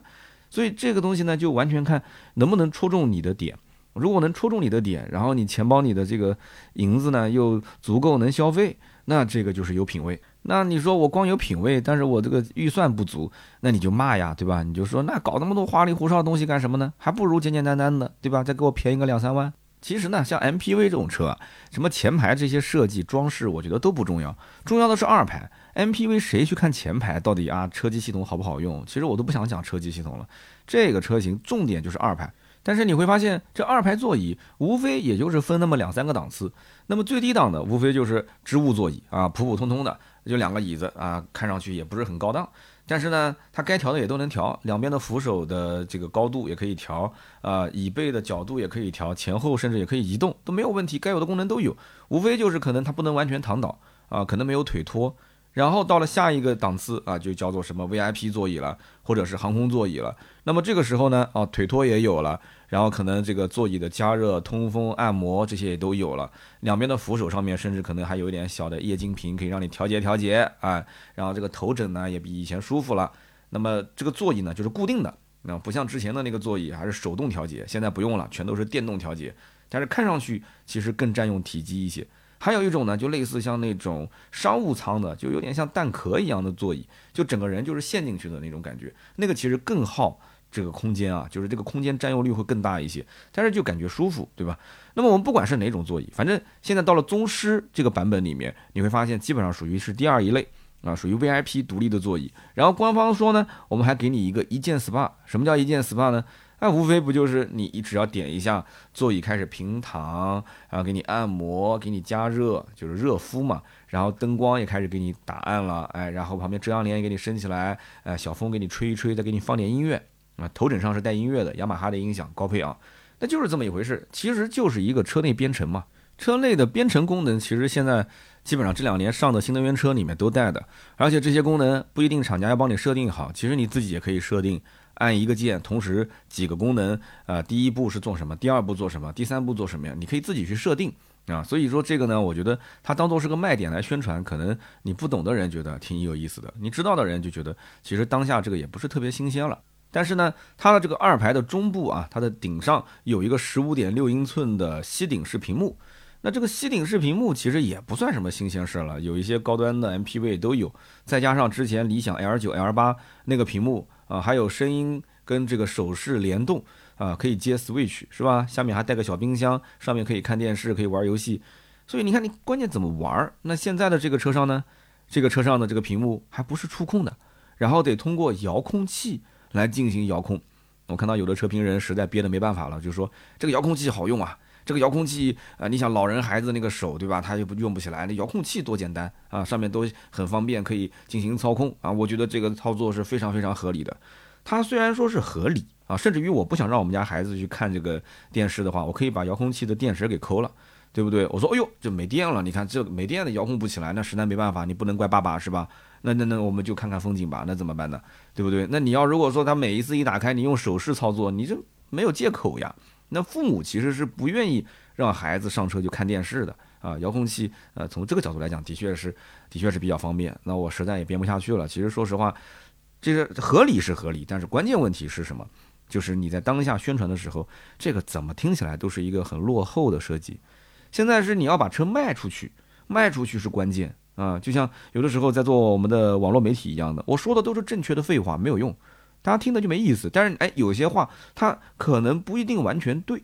[0.49, 3.57] 所以这个东西呢，就完全看能不能戳中你的点。
[3.93, 6.37] 如果能戳中你的点，然后你钱包里的这个
[6.73, 10.21] 银子呢又足够能消费，那这个就是有品位。
[10.43, 14.63] 那你说我光有品位，但是我这个预算不足，那你就骂呀，对吧？
[14.63, 16.93] 你就说那搞那么多花里胡哨的东西干什么呢？
[16.97, 18.43] 还不如简简单单的，对吧？
[18.43, 19.53] 再给我便宜个两三万。
[19.81, 21.35] 其实呢，像 MPV 这种车，
[21.71, 25.49] 什么前排这些设计装饰，我觉得都不重要，重要的是二排。
[25.73, 28.83] MPV 谁去看前排到底啊车机系统好不好用？
[28.85, 30.27] 其实我都不想讲车机系统了，
[30.67, 32.31] 这个车型重点就是二排。
[32.63, 36.51] 但是你会发现，这二排座椅无非也就是分那么两三个档次。
[36.87, 42.47] 那么最低档的无非就是织物座椅啊，普普通通的就两个椅子啊，看上去也不是很高档，
[42.85, 51.75] 但是呢，它该调的也都能调，两边的扶手的这个高度也可以调，啊，椅背的角度也可以调，前后甚至也可以移动，都没有问题，该有的功能都有，
[52.09, 55.15] 无非就是可能它不能完全躺倒啊，可能没有腿托。
[55.53, 60.15] 然后到了下一个档次啊，就叫做什么 VIP 座椅了，或者是航空座椅了。
[60.43, 66.31] 那么这个时候呢，啊，腿托也有了，然后可能这个座椅的加热、通风、按摩这些也都有了。
[66.61, 70.83] 两边的扶手上面甚至可能还有一点小的液晶屏，可以让你调节调节啊。
[71.15, 73.11] 然后这个头枕呢也比以前舒服了。
[73.49, 79.35] 那么这个座椅呢就是固定的，那不像之前的那个座椅还是手动调节，现在不用了，全都是电动调节。
[79.67, 82.07] 但是看上去其实更占用体积一些。
[82.43, 88.91] 还有一种呢，就类似像那种商务舱的，就有点像蛋壳一样的座椅，就整个人就是陷进去的那种感觉。
[89.17, 90.19] 那个其实更耗
[90.51, 94.57] 这个空间啊，就是这个空间占用率会更大一些，但是就感觉舒服，对吧？
[94.95, 100.47] 那么我们不管是哪种座椅，反正现在到了宗师这个版本里面，你会发现基本上属于是第二一类
[100.81, 102.33] 啊，属于 VIP 独立的座椅。
[102.55, 105.11] 然后官方说呢，我们还给你一个一键 SPA。
[105.25, 106.25] 什么叫一键 SPA 呢？
[106.61, 110.33] 那无非不就是你你只要点一下座椅开始平躺，
[110.69, 113.63] 然后给你按摩，给你加热，就是热敷嘛。
[113.87, 120.01] 然后灯光也开始给你打暗了，哎，然后旁边遮阳帘也给你升起来，哎，小风给你吹一吹，再给你放点音乐
[120.35, 120.47] 啊。
[120.53, 122.77] 头枕上是带音乐的，雅马哈的音响高配啊，
[123.19, 124.07] 那就是这么一回事。
[124.11, 125.85] 其实就是一个车内编程嘛。
[126.19, 128.05] 车内的编程功能其实现在
[128.43, 130.63] 基本上这两年上的新能源车里面都带的，
[130.95, 134.61] 而且这些功能不一定厂家要帮你设定好，其实你自己也可以设定。
[135.01, 139.95] 按一个键，同时几个功能，呃，第一步是做什么，第二步做什么，第三步做什么呀？
[139.97, 140.93] 你可以自己去设定
[141.25, 141.41] 啊。
[141.41, 149.57] 所以说这个呢，我觉得它当做是个卖点来宣传，可能你不懂的人觉得挺有意思的，你知道的人就觉得其实当下这个也不是特别新鲜了。
[149.89, 155.75] 但是呢，它的这个二排的中部啊，它的顶上有一个十五点六英寸的吸顶式屏幕。
[156.21, 160.71] 那这个吸顶式屏幕其实也不算什么新鲜事了，有一些高端的 MPV 都有，
[161.03, 163.87] 再加上之前理想 L 九、L 八那个屏幕。
[164.11, 166.61] 啊，还有声音跟这个手势联动
[166.97, 168.45] 啊，可以接 Switch 是吧？
[168.45, 171.41] 下面还带个小冰箱，上面可以看电视，可以玩游戏。
[171.87, 173.31] 所以你看，你关键怎么玩？
[173.43, 174.65] 那现在的这个车上呢，
[175.07, 177.15] 这个车上的这个屏幕还不是触控的，
[177.55, 179.21] 然后得通过遥控器
[179.53, 180.41] 来进行遥控。
[180.87, 184.37] 我看到有的车评人实在憋得没办法了，就说这个遥控器好用啊。
[184.65, 187.21] 这个遥控器啊，你想老人孩子那个手对吧？
[187.21, 191.91] 他又不用不起来，那遥控器多简单啊，上面都很方便，可以进行操控啊。
[191.91, 193.95] 我觉得这个操作是非常非常合理的。
[194.43, 200.51] 它虽然说是合理啊，甚至于我不想让我们家孩子去看这个电视的话，我可以把遥控器的电池给抠了，
[200.91, 201.27] 对不对？
[201.27, 205.67] 我说，哎呦，这没电了，你看这没电的遥控不起来，那实在没办法，你不能怪爸爸是吧？
[206.01, 208.01] 那那那我们就看看风景吧，那怎么办呢？
[208.33, 208.67] 对不对？
[208.71, 211.55] 那你要如果说他每一次一打开，你用手势操作，你这
[211.91, 212.73] 没有借口呀。
[213.13, 219.13] 那父母其实是不愿意让孩子上车就看电视的啊，遥控器，呃，从这个角度来讲，的确是，
[219.49, 220.33] 的确是比较方便。
[220.43, 221.67] 那我实在也编不下去了。
[221.67, 222.33] 其实说实话，
[223.01, 225.45] 这个合理是合理，但是关键问题是什么？
[225.89, 227.45] 就是你在当下宣传的时候，
[227.77, 230.39] 这个怎么听起来都是一个很落后的设计。
[230.89, 232.49] 现在是你要把车卖出去，
[232.87, 234.39] 卖出去是关键啊。
[234.39, 238.73] 就像有的时候在做我们的网络媒体一样的，我说的都是正确的废话，没有用。
[239.21, 243.23] 大家听的就没意思，但是哎，有些话它可能不一定完全对，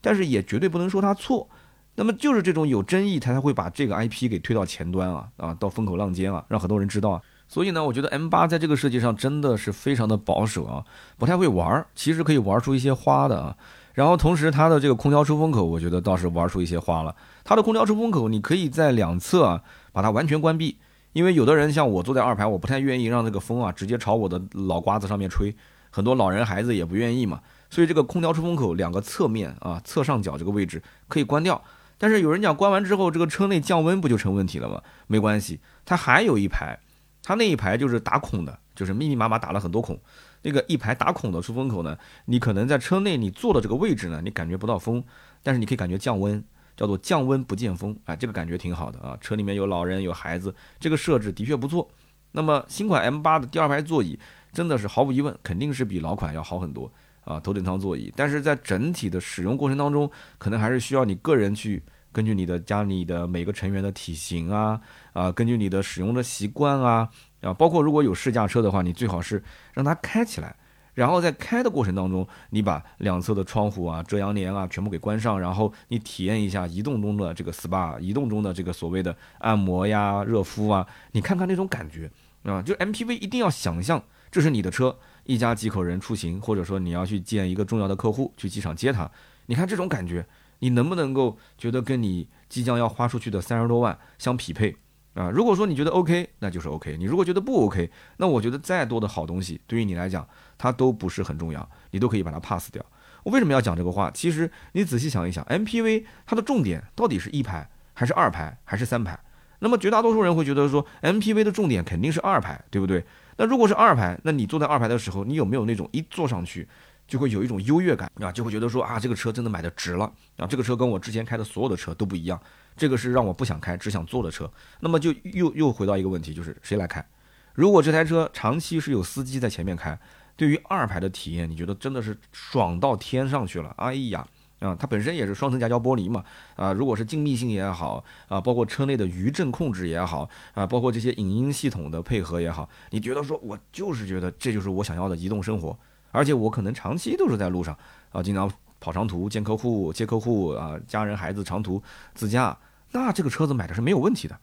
[0.00, 1.48] 但是也绝对不能说它错。
[1.94, 7.20] 那么就是这种有争议，它才会把这个 IP 给推到前端啊啊，到风口浪尖啊，让很多人知道啊。
[7.48, 10.84] 所以呢，我觉得 M 八在这个设计上真的是非常的保守啊，
[11.16, 13.56] 不太会玩儿，其实可以玩出一些花的啊。
[13.94, 17.16] 然后同时它的这个空调出风口，我觉得倒是玩出一些花了。
[17.42, 20.76] 它的空调出风口，你可以在两侧啊把它完全关闭。
[21.12, 25.54] 因为有的人像我坐在二排，我不太愿意让这个风啊直接朝我的脑瓜子上面吹，
[25.90, 27.40] 很多老人孩子也不愿意嘛，
[27.70, 31.62] 所以这个空调出风口两个侧面啊侧上角这个位置可以关掉。
[31.96, 34.80] 但是有人讲关完之后这个车内降温不就成问题了吗？
[35.08, 36.78] 没关系，它还有一排，
[37.22, 39.98] 它那一排就是打孔的，就是密密麻麻打了很多孔，
[40.42, 45.02] 那个一排打孔的出风口呢，你可能在车内你坐的这个位置呢，你感觉不到风，
[45.42, 46.44] 但是你可以感觉降温。
[46.78, 49.18] 叫做降温不见风，哎，这个感觉挺好的啊。
[49.20, 51.90] 车里面有老人有孩子，这个设置的确不错。
[52.30, 54.16] 那么新款 M8 的第二排座椅
[54.52, 56.88] 真的是毫无疑问，肯定是比老款要好很多
[57.24, 57.40] 啊。
[57.40, 64.80] 头等舱座椅，但是在整体的使用过程当中，可能还是需要你个人去根据你的家里的每个成员的体型啊
[65.12, 67.08] 啊，根据你的使用的习惯啊
[67.40, 69.42] 啊，包括如果有试驾车的话，你最好是
[69.74, 70.54] 让它开起来。
[70.98, 82.10] 然后在开的过程当中，你把两侧的窗户啊、遮阳帘啊全部给关上，然后你体验一下移动中的这个 SPA，移动中的这个所谓的按摩呀、热敷啊，你看看那种感觉
[82.42, 89.08] 啊，就 MPV 一定要想象这是你的车，一家几口人出行，或者说你要去见一个重要的客户，去机场接他，
[89.46, 90.26] 你看这种感觉，
[90.58, 94.74] 你能不能够觉得跟你即将要花出去的三十多万相匹配？
[95.18, 95.30] 啊。
[95.30, 96.96] 如果说你觉得 OK，那就是 OK。
[96.96, 100.26] 你如果觉得不 OK，那我觉得再多的好东西对于你来讲，
[100.56, 102.84] 它都不是很重要，你都可以把它 pass 掉。
[103.24, 104.10] 我为什么要讲这个话？
[104.12, 109.18] 其实你仔细想一想，MPV 它的重点到底是一排还是二排还是三排？
[109.58, 113.04] 那么绝大多数人会觉得说，MPV 的重点肯定是二排，对不对？
[113.36, 116.68] 那如果是二排，那你坐在二排的时候，你有没有那种一坐上去
[117.08, 118.30] 就会有一种优越感啊？
[118.30, 120.04] 就会觉得说啊，这个车真的买的值了
[120.36, 120.46] 啊！
[120.46, 122.40] 这个车跟我之前开的所有的车都不一样，
[122.78, 124.50] 这个是让我不想开，只想坐的车。
[124.80, 127.04] 那么就又又回到一个问题，就是谁来开？
[127.52, 129.98] 如果这台车长期是有司机在前面开，
[130.36, 133.74] 对于二排的体验，你觉得真的是爽到天上去了？
[133.76, 134.26] 哎呀！
[134.60, 136.24] 啊，它本身也是双层夹胶玻璃嘛，
[136.56, 145.78] 啊，如果是静谧性也好，啊，包括车内的余震控制也好，啊，包括这些影音系统的配合也好，你觉得说，我就是觉得这就是我想要的移动生活，
[146.10, 147.78] 而且我可能长期都是在路上，
[148.10, 151.80] 啊，经常跑长途见客户、接客户，啊，家人孩子长途
[152.14, 152.58] 自驾，
[152.92, 154.38] 那这个车子买的是没有问题的。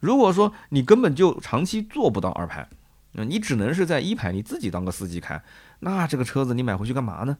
[0.00, 2.68] 如果说你根本就长期做不到二排，
[3.12, 5.42] 那你只能是在一排，你自己当个司机开，
[5.80, 7.36] 那这个车子你买回去干嘛呢？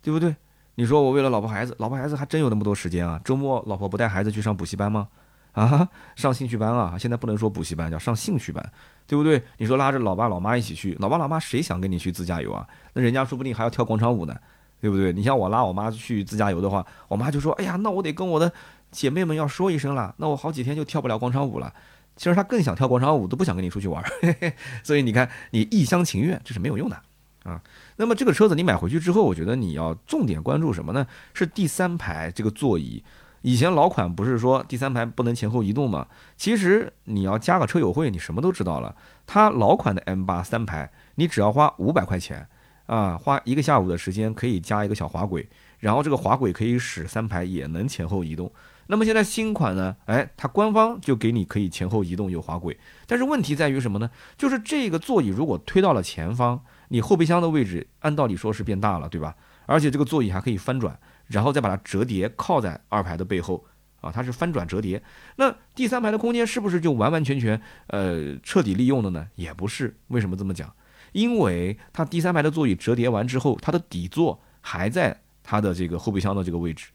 [0.00, 0.36] 对不对？
[0.76, 3.20] 你说我为了老婆孩子，老婆孩子还真有那么多时间啊？
[3.24, 5.08] 周末老婆不带孩子去上补习班吗？
[5.52, 6.96] 啊，上兴趣班啊？
[6.96, 8.64] 现在不能说补习班，叫上兴趣班，
[9.08, 9.42] 对不对？
[9.56, 12.64] 你说拉着老爸老妈一起去，老爸老妈谁想跟你去自驾游啊？
[12.92, 14.36] 那人家说不定还要跳广场舞呢，
[14.80, 15.12] 对不对？
[15.12, 18.52] 你像我拉我妈去自驾游的话，我妈就说：“哎呀，那我得跟我的
[18.90, 21.72] 姐妹们要说一声了，那我好几天就跳不了广场舞了。”
[22.16, 24.02] 其实她更想跳广场舞，都不想跟你出去玩。
[24.82, 27.00] 所以你看，你一厢情愿这是没有用的。
[27.44, 27.62] 啊，
[27.96, 31.06] 那么这个车子你买回去之后，我觉得你要重点关注什么呢？
[31.32, 33.04] 是第三排这个座椅。
[33.42, 36.08] 以前老款不是说第三排不能前后移动吗？
[36.36, 38.96] 其实你要加个车友会，你什么都知道了。
[39.24, 42.48] 它老款的 M8 三排，你只要花五百块钱
[42.86, 45.48] 啊，花一个下午的时间可以加一个小滑轨，
[45.78, 48.50] 然后这个滑轨可以使三排也能前后移动。
[48.88, 49.96] 那么现在新款呢？
[50.04, 54.10] 哎，它官方就给你可以前后移动有滑轨，但是问题在于什么呢？
[54.36, 56.60] 就是这个座椅如果推到了前方。
[56.90, 59.36] 你后备箱的位置按道理说是变大了，对吧？
[59.66, 63.62] 而且这个座椅还可以翻转，然后再把它折叠靠在二排的背后
[64.00, 65.02] 啊，它是翻转折叠。
[65.36, 69.28] 那第三排的空间是不是就完完全全呃彻底利用了呢？
[69.34, 69.94] 也不是。
[70.06, 70.72] 为什么这么讲？
[71.12, 76.86] 因为它第三排的座椅折叠完之后，它的底座还在它的这个后备箱的这个位置，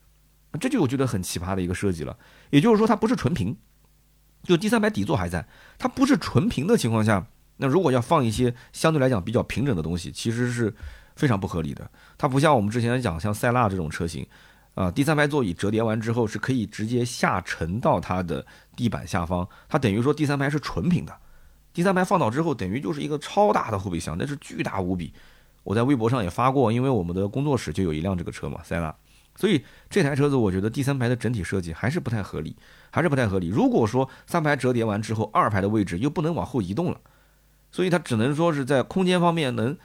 [0.59, 2.17] 这就我觉得很奇葩的一个设计了。
[2.49, 3.57] 也就是说，它不是纯平，
[4.43, 7.25] 就第三排底座还在，它不是纯平的情况下。
[7.57, 10.73] 那如果要放一些相对来讲比较平整的东西，其实是
[11.15, 11.89] 非常不合理的。
[12.17, 14.25] 它不像我们之前讲像塞纳这种车型，
[14.73, 21.15] 啊，第三排座椅折叠完之后是可以直接下沉到它的地板下方，它等于说第三排是纯平的。
[21.71, 25.13] 第三排放倒之后，等于就是一个超大的后备箱，那是巨大无比。
[25.63, 28.93] 我在微博上也发过，因为我们的工作室就有一辆这个车嘛，塞纳。
[29.35, 32.55] 所以这台车子我觉得第三排的整体设计还是不太合理，
[32.91, 33.47] 还是不太合理。
[33.47, 36.99] 如果说三排折叠完之后，二排的位置又不能往后移动了。
[37.71, 39.75] 所以它只能说是在空间方面能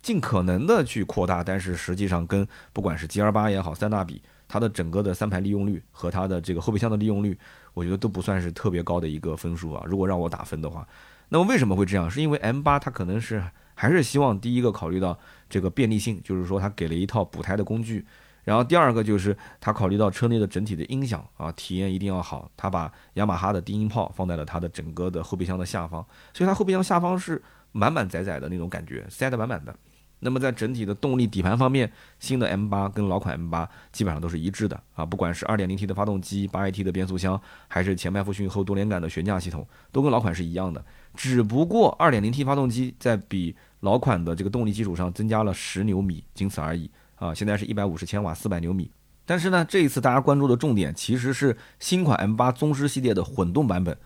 [0.00, 7.38] 尽可能的去扩大，但是实际上跟不管是 G R 八也好，三大比，它的整个的三排利用率和它的这个后备箱的利用率，
[7.74, 9.84] 我觉得都不算是特别高的一个分数啊。
[9.86, 10.88] 如果让我打分的话，
[11.28, 12.10] 那么为什么会这样？
[12.10, 15.18] 是因为 M 八它可能是还是希望第一个考虑到
[15.50, 18.06] 这个便利性，就是说它给了一套补胎的工具。
[18.44, 29.74] 然后第二个就是他考虑到车内的整体的音响啊，体验一定要好，他把雅马哈的低音炮放在了它的整个的后备箱的下方，所以它后备箱下方是满满载载的那种感觉，塞得满满的。
[30.20, 40.82] 那么在整体的动力底盘方面，新的 M8 跟老款 M8 基本上都是一致的啊，不管是 2.0T 的发动机、8AT 的变速箱，还是前麦弗逊后多连杆的悬架系统，都跟老款是一样的，
[41.14, 46.90] 只不过 2.0T 发动机在比老款的这个动力基础上增加了十牛米，仅此而已。
[47.16, 48.90] 啊，现在是一百五十千瓦，四百牛米。
[49.26, 53.96] 但是呢，这一次大家关注的重点其实是新款 M8 宗师系列的混动版本。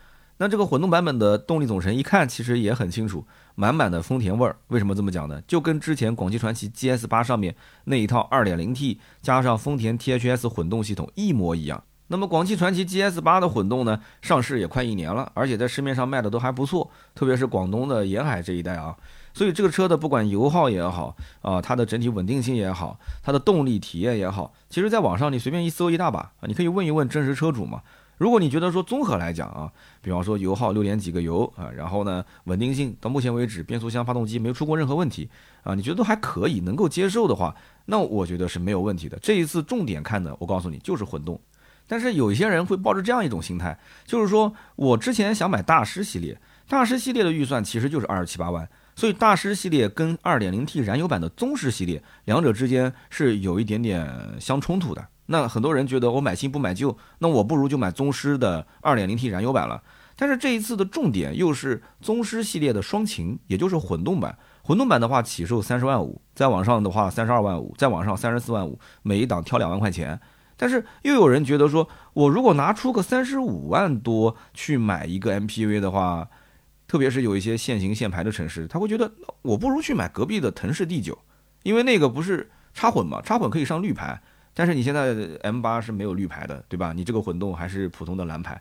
[0.40, 4.54] 那这个混动版本的动力总成一看，其实也很清楚，满满的丰田味儿。
[4.68, 5.42] 为什么这么讲呢？
[5.48, 11.82] 就跟之前广汽传祺 GS8 上面那一套 2.0T 加上丰田 THS 混动系统一模一样。
[12.06, 18.94] 那么广汽传祺 GS8 的混动呢，上市也快一年了，而且在市面上卖的都还不错，特别是广东的沿海这一带啊。
[19.38, 27.80] 所以这个车的不管油耗也好啊，它的整体稳定性也好，它的动力体验也好，其实在网上你随便一搜一大把啊，你可以问一问真实车主嘛。
[28.16, 29.70] 如果你觉得说综合来讲啊，
[30.02, 35.30] 比方说油耗六点几个油啊，然后呢稳定性到目前为止变速箱发动机没有出过任何问题
[35.62, 37.54] 啊，你觉得都还可以能够接受的话，
[37.84, 39.16] 那我觉得是没有问题的。
[39.22, 41.40] 这一次重点看的，我告诉你就是混动。
[41.86, 46.36] 但是有一些人会抱着这样一种心态，就是说我之前想买大师系列，
[46.68, 48.68] 大师系列的预算其实就是二十七八万。
[48.98, 55.06] 所以大师系列跟 2.0T 燃油版的宗师系列两者之间是有一点点相冲突的。
[55.26, 59.80] 那很多人觉得我买新不买旧，那我不如就买宗师的 2.0T 燃油版了。
[60.16, 64.36] 但是这一次的重点又是宗师系列的双擎，也就是混动版。
[64.62, 70.18] 混动版的话起售三十万五，再往上的话三十二万五，再往上三十四万五，每一档挑两万块钱。
[70.56, 76.26] 但是又有人觉得说，我如果拿出个三十五万多去买一个 MPV 的话，
[76.88, 79.12] 特别是有一些限行限牌的城市，他会觉得
[79.42, 81.16] 我不如去买隔壁的腾势 D 九，
[81.62, 84.20] 因为那个不是插混嘛，插混可以上绿牌，
[84.54, 86.94] 但是你现在 M 八是没有绿牌的，对吧？
[86.96, 88.60] 你这个混动还是普通的蓝牌，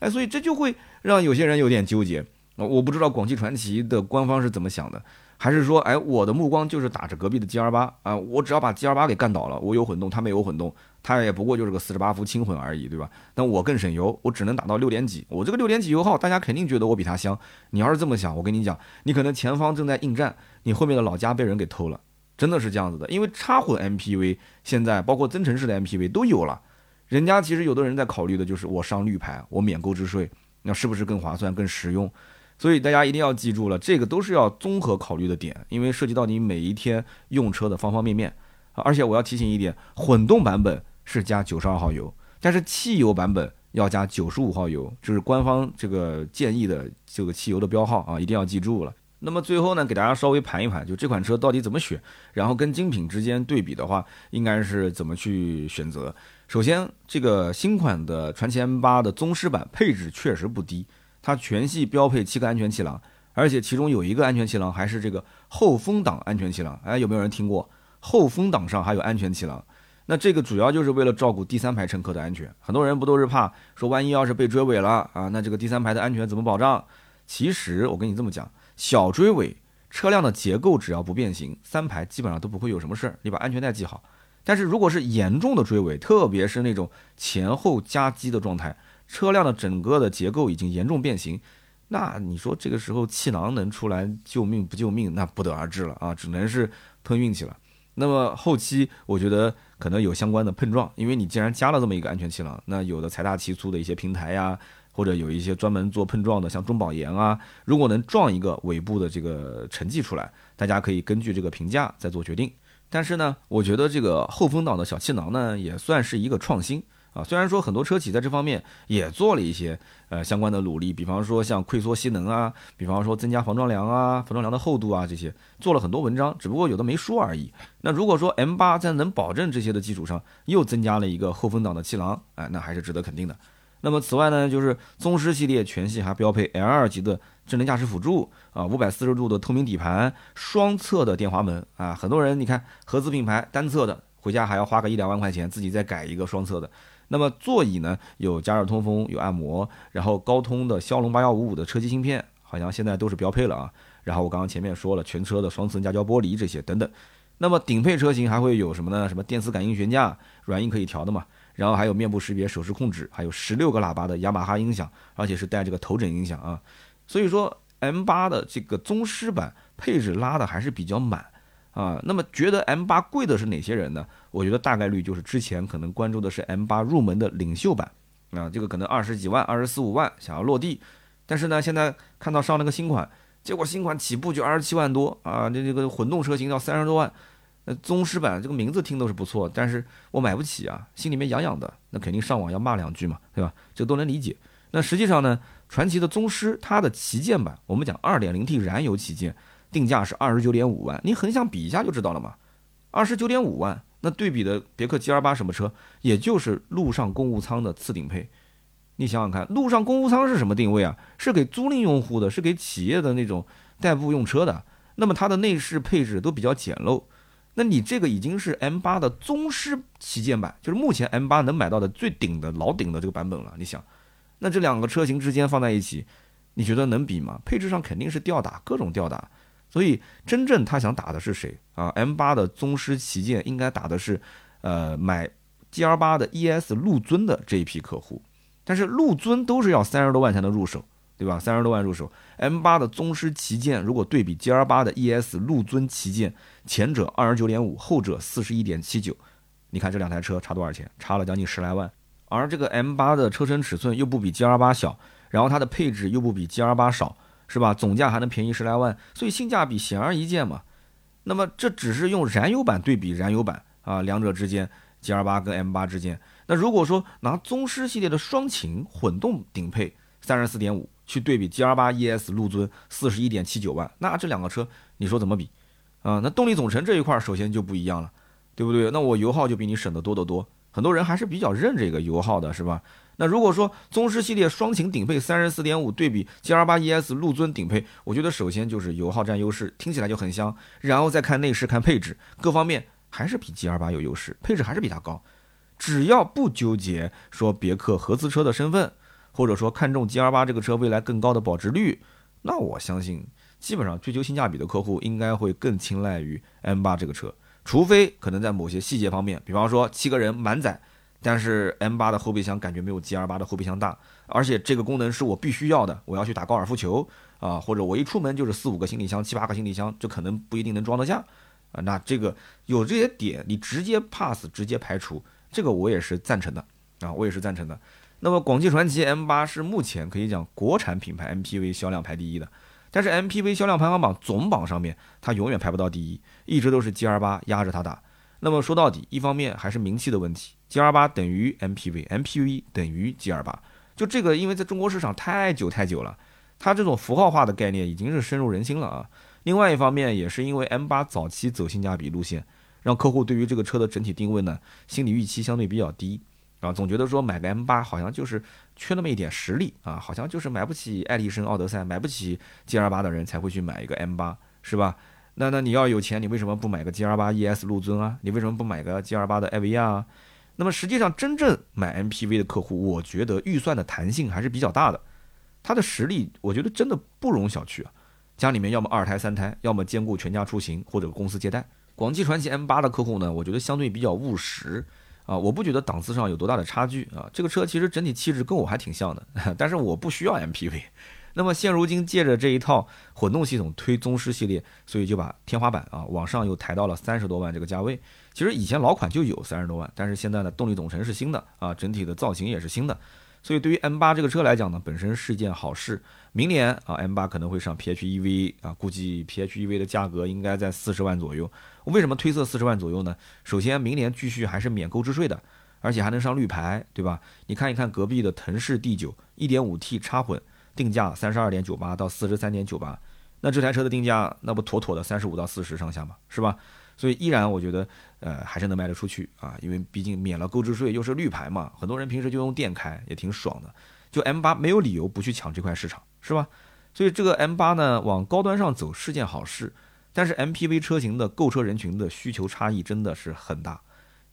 [0.00, 2.24] 哎，所以这就会让有些人有点纠结。
[2.66, 5.02] 我不知道广汽传祺的官方是怎么想的。
[5.40, 13.08] 还是说，哎，我的目光就是打着隔壁的 G R 八啊，我只要把 G R 八给干倒了，我有混动，它没有混动，它也不过就是个四十八伏轻混而已，对吧？
[13.36, 17.38] 那我更省油，我只能打到六点几，我这个六点几油耗，大家肯定觉得我比它香。
[17.70, 20.34] 你要是这么想，我跟你讲，你可能前方正在应战，
[20.64, 22.00] 你后面的老家被人给偷了，
[22.36, 23.08] 真的是这样子的。
[23.08, 26.60] 因为插混 M P V 现在包括增程式的 M P V 都有了，
[27.06, 30.28] 人家其实有的人在考虑的就是我上绿牌，我免购置税，
[30.62, 32.10] 那是不是更划算、更实用？
[32.58, 38.34] 所以大家一定要记住了，这个都是要综合考虑的点，因为涉及到你每一天用车的方方面面。
[38.74, 48.94] 而且我要提醒一点，混动版本是加九十二号油，但是汽油版本要加九十五号油，这是官方这个建议的这个汽油的标号啊，一定要记住了。
[49.20, 52.00] 那么最后呢，给大家稍微盘一盘，就这款车到底怎么选，
[52.32, 56.14] 然后跟精品之间对比的话，应该是怎么去选择。
[56.46, 60.86] 首先，这个新款的传祺 M8 的宗师版配置确实不低。
[61.28, 62.98] 它全系标配七个安全气囊，
[63.34, 66.80] 而且其中有一个安全气囊还是这个后风挡安全气囊。
[66.82, 67.68] 哎，有没有人听过
[68.00, 69.62] 后风挡上还有安全气囊？
[70.06, 72.50] 那这个主要就是为了照顾第三排乘客的安全。
[72.58, 76.82] 很多人不都是怕说万一要是被追尾了啊，那这个第三排的安全怎么保障？
[77.26, 79.54] 其实我跟你这么讲，小追尾
[79.90, 83.18] 车辆的结构只要不变形，三排基本上都不会有什么事儿。
[83.20, 84.02] 你把安全带系好。
[84.44, 88.74] 但是如果是严重的追尾，特别是那种前后夹击的状态。
[89.08, 91.40] 车辆的整个的结构已经严重变形，
[91.88, 96.70] 那你说这个时候气囊能出来救命不救命，那不得而知了啊，只能是
[97.02, 97.56] 碰运气了。
[97.94, 104.56] 那么后期我觉得可能有相关的碰撞，因为你既然加了这么一个安全气囊，那有的财大气粗的一些平台呀，
[104.92, 112.52] 或者有一些专门做碰撞的，像中保研啊，如果能撞一个尾部的这个成绩出来，大家可以根据这个评价再做决定。
[112.90, 116.82] 但是呢，我觉得这个后风挡的小气囊呢，也算是一个创新。
[117.18, 119.76] 啊，虽然说很多车企在这方面也做了一些
[120.08, 127.52] 呃相关的努力，比方说像溃缩吸能啊，比方说增加防撞梁啊、防撞梁的厚度啊这些，做了很多文章，只不过有的没说而已。
[127.80, 133.36] 那如果说 M8 在能保证这些的基础上，又增加了一个后风挡的气囊，哎，那还是值得肯定的。
[133.80, 146.68] 那么此外呢，就是宗师系列全系还标配 L2 级的智能驾驶辅助啊，五百四十度的透明底盘，双侧的电滑门啊，很多人你看合资品牌单侧的，回家还要花个一两万块钱自己再改一个双侧的。
[147.08, 153.72] 那么座椅呢，有加热通风，有按摩，然后高通的骁龙八幺五五的车机芯片，好像现在都是标配了啊。
[154.04, 156.90] 然后我刚刚前面说了，全车的双层夹胶玻璃这些等等。
[157.38, 159.08] 那么顶配车型还会有什么呢？
[159.08, 161.24] 什么电磁感应悬架，软硬可以调的嘛。
[161.54, 166.60] 然后还有面部识别、手势控制，还有十六个喇叭的雅马哈音响，而且是带这个头枕音响啊。
[167.06, 171.24] 所以说 M8 的这个宗师版配置拉的还是比较满。
[171.72, 174.04] 啊，那么觉得 M8 贵的是哪些人呢？
[174.30, 177.90] 我觉得大概率就是之前可能关注的是 M8 入门的领袖版，
[178.30, 180.80] 啊，这个可能二十几万、二十四五万想要落地，
[181.26, 183.08] 但是呢，现在看到上了个新款，
[183.42, 187.12] 结果新款起步就二十七万多啊，这这个混动车型要三十多万，
[187.64, 193.52] 那宗师版这个名字听都是不错，但是我买不起啊，心里面痒痒的，那肯定上网要骂两句嘛，对吧？
[193.74, 194.36] 这都能理解。
[194.70, 199.34] 那实际上呢，传祺的宗师它的旗舰版，我们讲二点零 T 燃油旗舰。
[199.70, 202.34] 定价是二十九点五万，你横向比一下就知道了嘛。
[202.90, 205.72] 二十九点五万，那对比的别克 G L 八什么车？
[206.02, 208.28] 也就是路上公务舱的次顶配。
[208.96, 210.96] 你想想看，路上公务舱是什么定位啊？
[211.18, 213.46] 是给租赁用户的，是给企业的那种
[213.80, 214.64] 代步用车的。
[214.96, 217.04] 那么它的内饰配置都比较简陋。
[217.54, 223.54] 那你这个已经是 M 八的宗师旗舰版，就是目前 M 八能买到的最顶的老顶的这个版本了。
[223.58, 223.82] 你想，
[224.38, 226.06] 那这两个车型之间放在一起，
[226.54, 227.40] 你觉得能比吗？
[227.44, 229.28] 配置上肯定是吊打，各种吊打。
[229.70, 234.20] 所以，真正他想打的是谁啊？M8 的宗师旗舰应该打的是，
[234.62, 235.28] 呃，买
[235.72, 238.22] GL8 的 ES 陆尊的这一批客户。
[238.64, 240.84] 但是陆尊都是要三十多万才能入手，
[241.16, 241.38] 对吧？
[241.38, 246.32] 三十多万入手，M8 的宗师旗舰如果对比 GL8 的 ES 陆尊旗舰，
[246.66, 249.16] 前者二十九点五，后者四十一点七九，
[249.70, 250.90] 你看这两台车差多少钱？
[250.98, 251.90] 差了将近十来万。
[252.30, 254.98] 而这个 M8 的车身尺寸又不比 GL8 小，
[255.30, 257.16] 然后它的配置又不比 GL8 少。
[257.48, 257.74] 是吧？
[257.74, 260.62] 总价还能便宜十来万，所以性价比显而易见嘛。
[261.24, 264.70] 那么这只是用燃油版对比燃油版啊，两者之间
[265.00, 266.20] ，G L 八跟 M 八之间。
[266.46, 274.66] 那如果说拿宗师系列的双擎混动顶配三十四点五去对比 G R 八 E S 陆尊四十一点七九万，那这两个车
[274.98, 275.50] 你说怎么比
[276.02, 276.20] 啊？
[276.22, 278.10] 那动力总成这一块首先就不一样了，
[278.54, 278.90] 对不对？
[278.90, 280.46] 那我油耗就比你省得多得多。
[280.70, 282.80] 很多人还是比较认这个油耗的，是吧？
[283.20, 290.56] 那如果说宗师系列双擎顶配三十四点五对比 G R 八 E S 陆尊顶配，我觉得首先就是油耗占优势，听起来就很香。
[290.80, 295.22] 然后再看内饰、看配置，各方面还是比 G R 八有优势，配置还是比它高。
[295.76, 298.92] 只要不纠结说别克合资车的身份，
[299.32, 302.00] 或者说看中 G R 八这个车未来更高的保值率，
[302.42, 303.26] 那我相信
[303.58, 307.34] 基本上追求性价比的客户应该会更青睐于 M 八这个车。
[307.64, 310.80] 除非可能在某些细节方面，比方说七个人满载，
[311.20, 313.96] 但是 M8 的后备箱感觉没有 GL8 的后备箱大，
[314.26, 317.08] 而且这个功能是我必须要的，我要去打高尔夫球
[317.40, 321.24] 啊，或者我一出门就是四五个行李箱、七八个行李箱，这可能不一定能装得下
[321.72, 321.80] 啊。
[321.82, 326.64] 那这个有这些点，你直接 pass 直接排除，这个我也是赞成的
[327.00, 327.78] 啊，我也是赞成的。
[328.20, 332.48] 那么广汽传祺 M8 是目前可以讲国产品牌 MPV 销量排第一的。
[332.90, 338.02] 但是 MPV 销量排行榜总榜上面，它永远排不到第一，一直都是 GL8 压着它打。
[338.40, 343.54] 那么说到底，一方面还是名气的问题，GL8 等于 MPV，MPV 等于 GL8，
[343.96, 346.16] 就这个，因为在中国市场太久太久了，
[346.58, 349.08] 它这种符号化的概念已经是深入人心了啊。
[349.44, 352.44] 另外一方面，也是因为 M8 早期走性价比路线，
[352.82, 356.20] 让客户对于这个车的整体定位呢，心理预期相对比较低。
[356.60, 358.42] 啊，总觉得说买个 M8 好像就是
[358.74, 364.96] 缺那么一点实力啊，好像就是买不起爱力绅、奥德赛，买不起 GL8 的人才会去买一个 M8，是吧？
[365.34, 368.18] 那那你要有钱，你为什么不买个 GL8 ES 陆尊啊？
[368.22, 370.06] 你为什么不买个 GL8 的艾维亚啊？
[370.60, 375.00] 那么实际上真正买 MPV 的客户，我觉得预算的弹性还是比较大的，
[375.62, 377.92] 他的实力我觉得真的不容小觑啊。
[378.36, 381.64] 家里面要么二胎三胎，要么兼顾全家出行或者公司接待。
[381.94, 384.84] 广汽传祺 M8 的客户呢，我觉得相对比较务实。
[385.26, 387.30] 啊，我不觉得档次上有多大的差距啊。
[387.32, 389.24] 这个车其实整体气质跟我还挺像的，
[389.56, 390.82] 但是我不需要 MPV。
[391.38, 392.84] 那么现如今借着这一套
[393.14, 397.96] 混动系统推宗师系列，所以就把天花板啊往上又抬到了三十多万这个价位。
[398.34, 402.98] 其实以前老款就有三十多万，但是现在呢动力总成是新的啊，整体的造型也是新的。
[403.40, 406.02] 所以对于 M8 这个车来讲呢，本身是一件好事。
[406.32, 411.48] 明年啊，M8 可能会上 PHEV 啊，估计 PHEV 的价格应该在四十万左右。
[411.84, 413.14] 为什么推测四十万左右呢？
[413.44, 415.40] 首先，明年继续还是免购置税的，
[415.80, 417.20] 而且还能上绿牌，对吧？
[417.46, 420.42] 你看一看隔壁的腾势 D9，一点五 T 插混，
[420.78, 422.96] 定价三十二点九八到四十三点九八，
[423.40, 426.56] 那这台车的定价那不妥妥的三十五到四十上下嘛，是吧？
[426.96, 427.86] 所以依然我觉得，
[428.20, 433.74] 呃，还是能卖得出去啊，因为毕竟免了购置税，又是绿牌嘛，很多人平时就用电开，也挺爽的。
[434.12, 436.46] 就 M8 没有理由不去抢这块市场，是吧？
[436.94, 439.72] 所以这个 M8 呢，往高端上走是件好事。
[440.12, 443.80] 但是 MPV 车型的购车人群的需求差异真的是很大。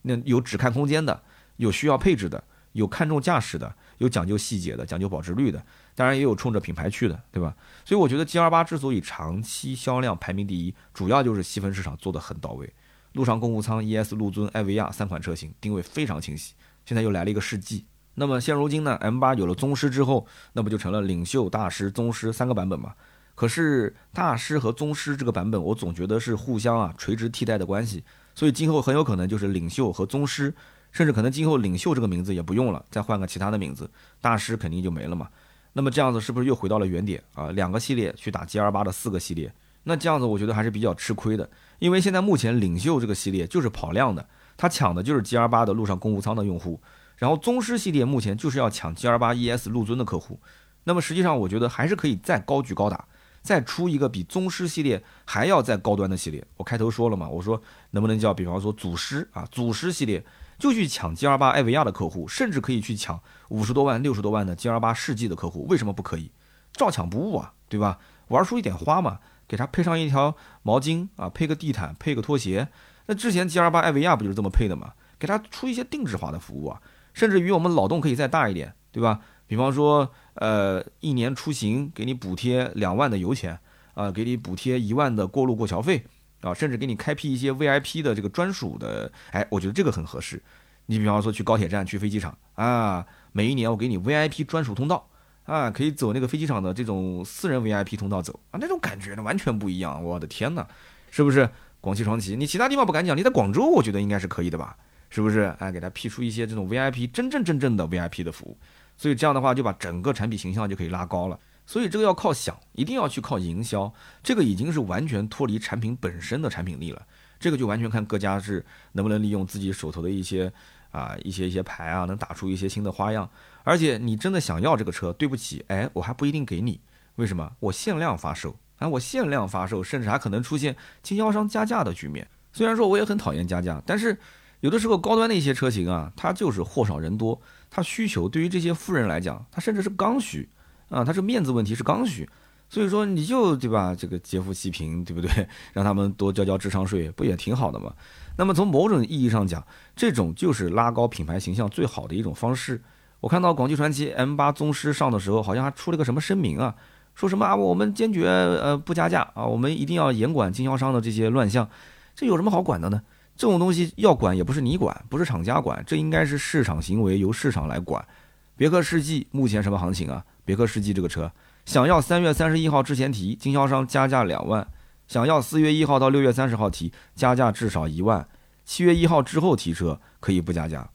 [0.04, 1.22] 那有只看空间的，
[1.58, 5.64] 有需要配置的，有看重驾驶的，有讲究细节的，讲究保值率的，
[5.96, 7.56] 当然也有冲着品牌去的，对吧？
[7.84, 12.74] 所以我觉得 GL8 之所以长期销量排名第一，主要就是细分市场做得很到位。
[13.14, 16.54] 路上公务舱、ES、陆尊、艾维亚三款车型定位非常清晰。
[16.86, 17.86] 现在又来了一个世纪。
[18.16, 22.94] 那么现如今呢，M8 有了宗师之后，那不就成了领袖、大师、宗师三个版本嘛？
[23.34, 30.54] 可是大师和宗师这个版本，我总觉得是互相啊垂直替代的关系，所以今后很有可能就是领袖和宗师，
[30.96, 33.90] 甚至可能今后领袖这个名字也不用了，再换个其他的名字，
[34.22, 35.28] 大师肯定就没了嘛。
[35.74, 37.52] 那么这样子是不是又回到了原点啊？
[37.52, 44.26] 两个系列去打 G R 八的四个系列，那这样子我觉得还是比较吃亏的，因为现在目前领袖这个系列就是跑量的，
[44.56, 46.80] 它抢的就是 G R 八的路上公务舱的用户。
[47.18, 50.40] 然后宗师系列目前就是要抢 G R 八 E S 陆尊的客户，
[50.86, 53.06] 那么实际上我觉得还是可以再高举高打，
[53.42, 56.42] 再出一个比宗师系列还要再高端的系列。
[56.56, 60.24] 我开头说了嘛，我说能不能叫比方说祖师啊，祖师系列
[60.58, 66.32] 就去抢 G R 八艾维亚的客户，甚至可以去抢五十多万、六十多万的 G R 八世纪的客户，为什么不可以？
[66.74, 68.00] 照抢不误啊，对吧？
[68.30, 72.68] 玩出一点花嘛，给他配上一条毛巾啊，配个地毯，配个拖鞋。
[73.06, 74.94] 那之前 G R 八艾维亚不就是这么配的吗？
[75.18, 76.82] 给他出一些定制化的服务啊。
[77.14, 79.22] 甚至于我们脑洞可以再大一点，对吧？
[79.48, 83.58] 比方说，呃，一年出行给你补贴两万的油钱，
[83.94, 86.06] 啊，给你补贴一万的过路过桥费，
[86.46, 90.42] 啊，甚至给你开辟一些 VIP 的这个专属的，哎，我觉得这个很合适。
[90.86, 95.10] 你比方说去高铁站、去飞机场啊，每一年我给你 VIP 专属通道，
[95.46, 100.04] 啊，可以走那个飞机场的这种私人 VIP 通道走啊，那种感觉呢完全不一样。
[100.04, 100.68] 我的天哪，
[101.10, 101.50] 是不是？
[101.82, 104.78] 广汽传祺，你其他地方不敢讲，你在广州，我觉得应该是可以的吧？
[105.10, 105.56] 是不是？
[105.60, 108.58] 哎，给他批出一些这种 VIP 真正真正的 VIP 的服务，
[108.98, 111.40] 所以这样的话就把整个产品形象就可以拉高了。
[111.66, 113.92] 所以这个要靠想，一定要去靠营销，
[114.24, 117.02] 这个已经是完全脱离产品本身的产品力了。
[117.40, 120.52] 这个就完全看各家是能不能利用自己手头的一些
[120.92, 123.30] 啊，一些一些牌啊，能打出一些新的花样。
[123.64, 126.80] 而且你真的想要这个车，对不起，哎，我还不一定给你。
[127.16, 127.52] 为什么？
[127.60, 132.28] 我限量发售，啊，我限量发售，甚至还可能出现经销商加价的局面。
[132.54, 134.18] 虽然说我也很讨厌加价，但是
[134.62, 137.40] 有的时候高端的一些车型啊，它就是货少人多，
[137.70, 140.48] 它需求对于这些富人来讲，它甚至是刚需
[140.90, 142.28] 啊，它是面子问题是刚需。
[142.68, 145.48] 所以说你就对吧，这个劫富济贫，对不对？
[145.72, 147.94] 让他们多交交智商税，不也挺好的吗？
[148.38, 149.64] 那么从某种意义上讲，
[149.96, 152.82] 这种就是拉高品牌形象最好的一种方式。
[153.22, 156.76] 我看到广汽传祺 M8 宗师上的时候，好像还出了个什么声明啊，
[157.14, 161.70] 说什么啊，我们坚决呃不加价啊，我们一定要严管经销商的这些乱象。
[162.16, 163.02] 这有什么好管的呢？
[163.38, 168.04] 这种东西要管也不是你管，不是厂家管，这应该是市场行为由市场来管。
[168.58, 170.24] 别克世纪目前什么行情啊？
[170.46, 171.30] 别克世纪这个车。
[171.66, 174.64] 想要三月三十一号之前提，经销商加价两万；
[175.08, 178.26] 想要四月一号到六月三十号提，加价至少一万。
[178.64, 180.88] 七月一号之后提车可以不加价。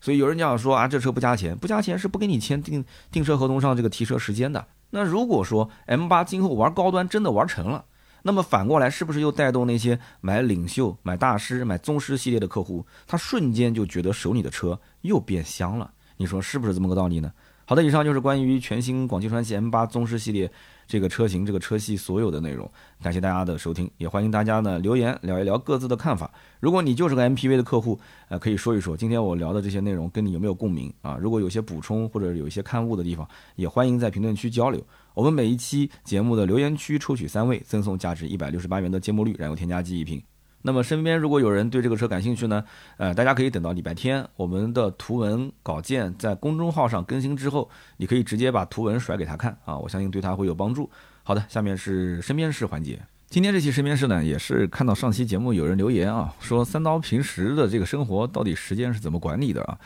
[0.00, 4.64] 所以有人讲说啊，这车不加钱，不加钱是不给你签订订车合同上这个提车时间的。
[4.90, 7.84] 那如果说 M 八今后玩高端真的玩成了，
[8.22, 15.90] 那么反过来是不是又带动那些买领袖、买大师、买宗师系列的客户，他瞬间就觉得手里的车又变香了？
[16.16, 17.32] 你说是不是这么个道理呢？
[17.68, 20.50] 好的，以上就是关于全新广汽传祺 M8 宗师系列
[20.86, 22.66] 这个车型、这个车系所有的内容。
[23.02, 26.30] 感谢大家的收听，也欢迎大家呢留言聊一聊各自的看法。
[26.60, 28.00] 如果你就是个 MPV 的客户，
[28.30, 31.18] 呃，可以说一说今天我聊的这些内容跟你有没有共鸣啊？
[31.20, 34.82] 如果有些补充或者有一些看悟的地方，也欢迎在评论区交流。
[35.12, 40.22] 我们每一期节目的留言区抽取三位，赠送价值一百六十八元的芥末绿燃油添加剂一瓶。
[40.62, 42.64] 那么身边如果有人对这个车感兴趣呢，
[42.96, 50.90] 呃，大家可以等到礼拜天我们的图文稿件在公众号上更新之后，你可以直接把图文甩给他看啊，我相信对他会有帮助。
[51.22, 53.00] 好的，下面是身边事环节。
[53.30, 59.78] 今天这期身边事呢，也是看到上期节目有人留言啊，说三刀平时的这个生活到底时间是怎么管理的啊？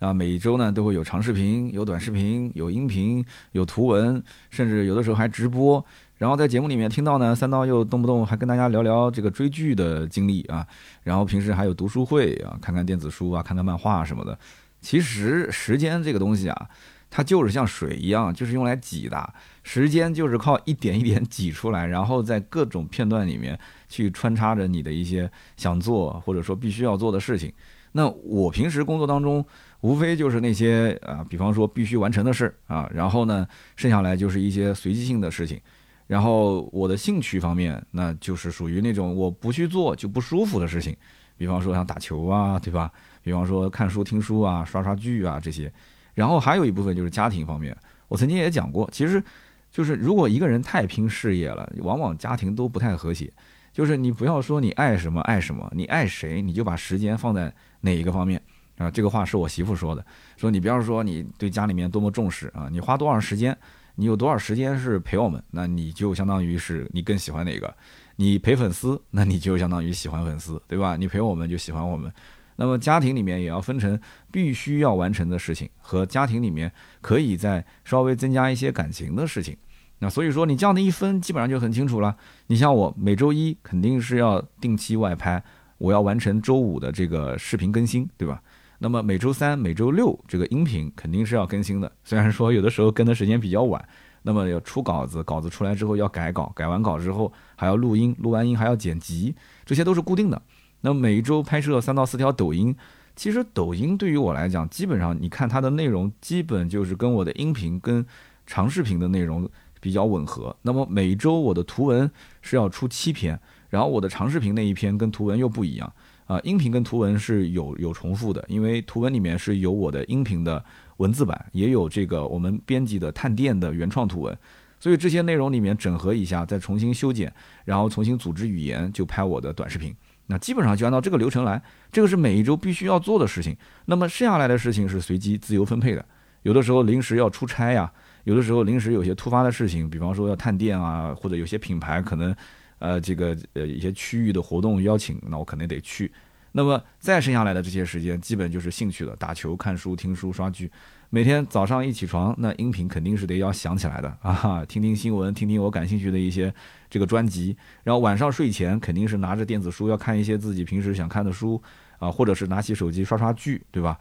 [0.00, 5.84] 啊，每周呢都会有长视频、有短视频、有音频、有图文，甚至有的时候还直播。
[6.18, 10.66] 然后在节目里面听到呢，三刀又动不动还跟大家聊聊这个追剧的经历啊，
[11.04, 14.36] 然后平时还有读书会啊，看看电子书啊，看看漫画什么的。
[14.80, 16.68] 其实时间这个东西啊，
[17.08, 19.32] 它就是像水一样，就是用来挤的。
[19.62, 23.58] 时间就是靠一点一点挤出来，然后在各种片段里面
[23.88, 27.52] 去穿插着你的一些想做或者说必须要做的事情。
[27.92, 29.44] 那我平时工作当中，
[29.82, 33.46] 无非就是那些啊，比方说必须完成的事啊，然后呢，
[33.76, 35.60] 剩下来就是一些随机性的事情。
[36.08, 40.96] 然后我的兴趣方面，那就是属于那种我不去做就不舒服的事情，
[41.36, 42.90] 比方说像打球啊，对吧？
[43.22, 45.70] 比方说看书、听书啊、刷刷剧啊这些。
[46.14, 47.76] 然后还有一部分就是家庭方面，
[48.08, 49.22] 我曾经也讲过，其实
[49.70, 53.30] 就是如果一个人太拼事业了，往往家庭都不太和谐。
[53.70, 58.42] 就是你不要说你爱什么爱什么，你爱谁你就把时间放在哪一个方面
[58.78, 58.90] 啊？
[58.90, 60.04] 这个话是我媳妇说的，
[60.38, 63.56] 说你不要说你对家里面多么重视啊，你花多少时间。
[64.00, 65.42] 你有多少时间是陪我们？
[65.50, 67.74] 那你就相当于是你更喜欢哪个？
[68.14, 70.96] 你陪粉丝，那你就相当于喜欢粉丝，对吧？
[70.96, 72.12] 你陪我们就喜欢我们。
[72.54, 73.98] 那么家庭里面也要分成
[74.30, 76.70] 必须要完成的事情和家庭里面
[77.00, 79.56] 可以再稍微增加一些感情的事情。
[79.98, 82.16] 那所以说你这样的一分，基本上就很清楚了。
[82.46, 85.42] 你像我每周一肯定是要定期外拍，
[85.76, 88.40] 我要完成周五的这个视频更新，对吧？
[88.78, 93.84] 那么每周三、每周六这个音频肯定是要更新的，虽然说有的时候更的时间比较晚。
[94.22, 100.42] 那么要出稿子，稿子出来之后要改稿，改完稿之后还要录音，录完音还要剪辑，这些都是固定的。
[100.80, 102.74] 那每一周拍摄三到四条抖音，
[103.14, 108.04] 其实抖音对于我来讲，基本上你看它的内容，基本就是跟我的音频跟
[108.44, 109.48] 长视频的内容
[109.80, 110.54] 比较吻合。
[110.62, 112.10] 那么每周我的图文
[112.42, 115.90] 是要出七篇，然后我的长视频那一篇跟图文又不一样。
[116.28, 120.62] 啊，音频跟图文是有有重复的，因为图文里面是有我的音频的
[120.98, 124.38] 文字版，也有这个我们编辑的探店的原创图文，
[124.78, 127.32] 所以这些内容里面整合一下，再重新修剪，
[127.64, 129.96] 然后重新组织语言，就拍我的短视频。
[130.26, 133.56] 那基本上就按照这个流程来，这个是每一周必须要做的事情。
[133.86, 136.04] 那么剩下来的事情是随机自由分配的，
[136.42, 137.90] 有的时候临时要出差呀，
[138.24, 142.36] 有的时候临时有些突发的事情，比方说要探店啊，或者有些品牌可能。
[142.78, 146.10] 呃，这个呃一些区域的活动邀请，那我肯定得去。
[146.52, 150.70] 那么再剩下来的这些时间，基本就是兴趣了，打球、看书、听书、刷剧。
[151.10, 156.52] 每天早上一起床，那音频肯定是得要响起来的啊，听听新闻，听听我感兴趣的一些
[156.90, 157.56] 这个专辑。
[157.84, 161.62] 然后晚上睡前肯定是拿着电子书，要看一些自己平时想看的书
[161.98, 163.98] 啊，或者是拿起手机刷刷剧，对吧？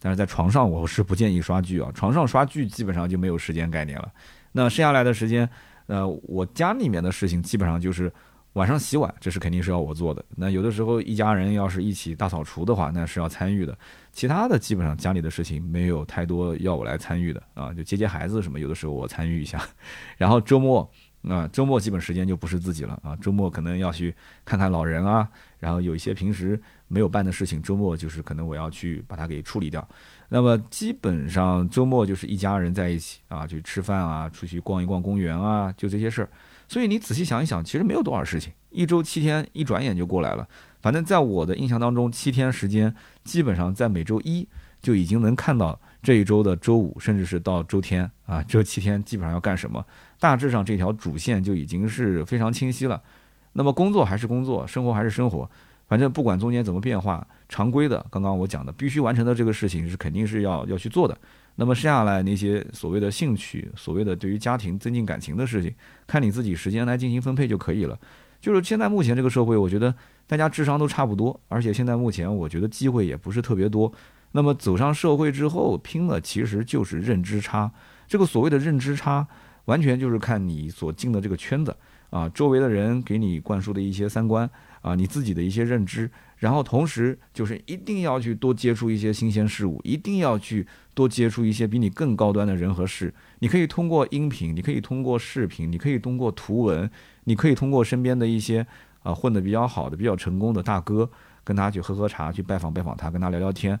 [0.00, 4.12] 但是在床上我是不建议刷剧啊，床上刷剧基本上就没有时间概念了。
[4.52, 5.48] 那剩下来的时间。
[5.88, 8.12] 呃，我家里面的事情基本上就是
[8.52, 10.24] 晚上洗碗，这是肯定是要我做的。
[10.36, 13.76] 那有的时候一家人要是一起大扫除的话，那是要参与的。
[14.12, 19.60] 其他的基本上家里的事情没有太多要我来参与的啊，就接接孩子什么，有的时候我参与一下。
[20.16, 20.90] 然后周末
[21.22, 24.14] 啊，周末基本时间就不是自己了啊，周末可能要去
[24.44, 25.28] 看看老人啊，
[25.58, 29.86] 然后有一些平时没有办的事情，周末就是可能我要去把它给处理掉。
[30.28, 36.28] 那么基本上周末就是一家人在一起啊，去吃饭啊，出去逛一逛公园啊，就这些事儿。
[36.68, 40.46] 所以你仔细想一想，其实没有多少事情，一周七天，一转眼就过来了。
[40.82, 44.46] 反正在我的印象当中，七天时间基本上在每周一
[44.82, 49.82] 就已经能看到这一周的周五，甚至是到周天啊，这七天基本上要干什么，
[50.20, 53.02] 大致上这条主线就已经是非常清晰了。
[53.54, 55.50] 那么工作还是工作，生活还是生活，
[55.88, 61.16] 反正不管中间怎么变化，常规的，刚刚我讲的必须完成的这个事情是肯定是要要去做的。
[61.56, 65.74] 那么剩下来那些所谓的兴趣，所谓的对于家庭增进感情的事情，
[66.06, 67.98] 看你自己时间来进行分配就可以了。
[68.40, 69.92] 就是现在目前这个社会，我觉得
[70.26, 73.92] 大家智商都差不多，而且现在目前我觉得机会也不是特别多。
[74.32, 77.68] 那么走上社会之后，拼的其实就是认知差。
[78.06, 79.26] 这个所谓的认知差，
[79.68, 81.76] 完全就是看你所进的这个圈子
[82.08, 84.48] 啊，周围的人给你灌输的一些三观
[84.80, 86.10] 啊，你自己的一些认知。
[86.38, 93.12] 然后同时就是一定要去多接触一些新鲜事物，一定要去多接触一些比你更高端的人和事。
[93.40, 96.88] 你可以通过音频，你可以通过视频，你可以通过图文，
[97.24, 98.66] 你可以通过身边的一些
[99.02, 101.10] 啊混得比较好的、比较成功的大哥，
[101.42, 103.78] 跟他去喝喝茶，去拜访拜访他，跟他聊聊天。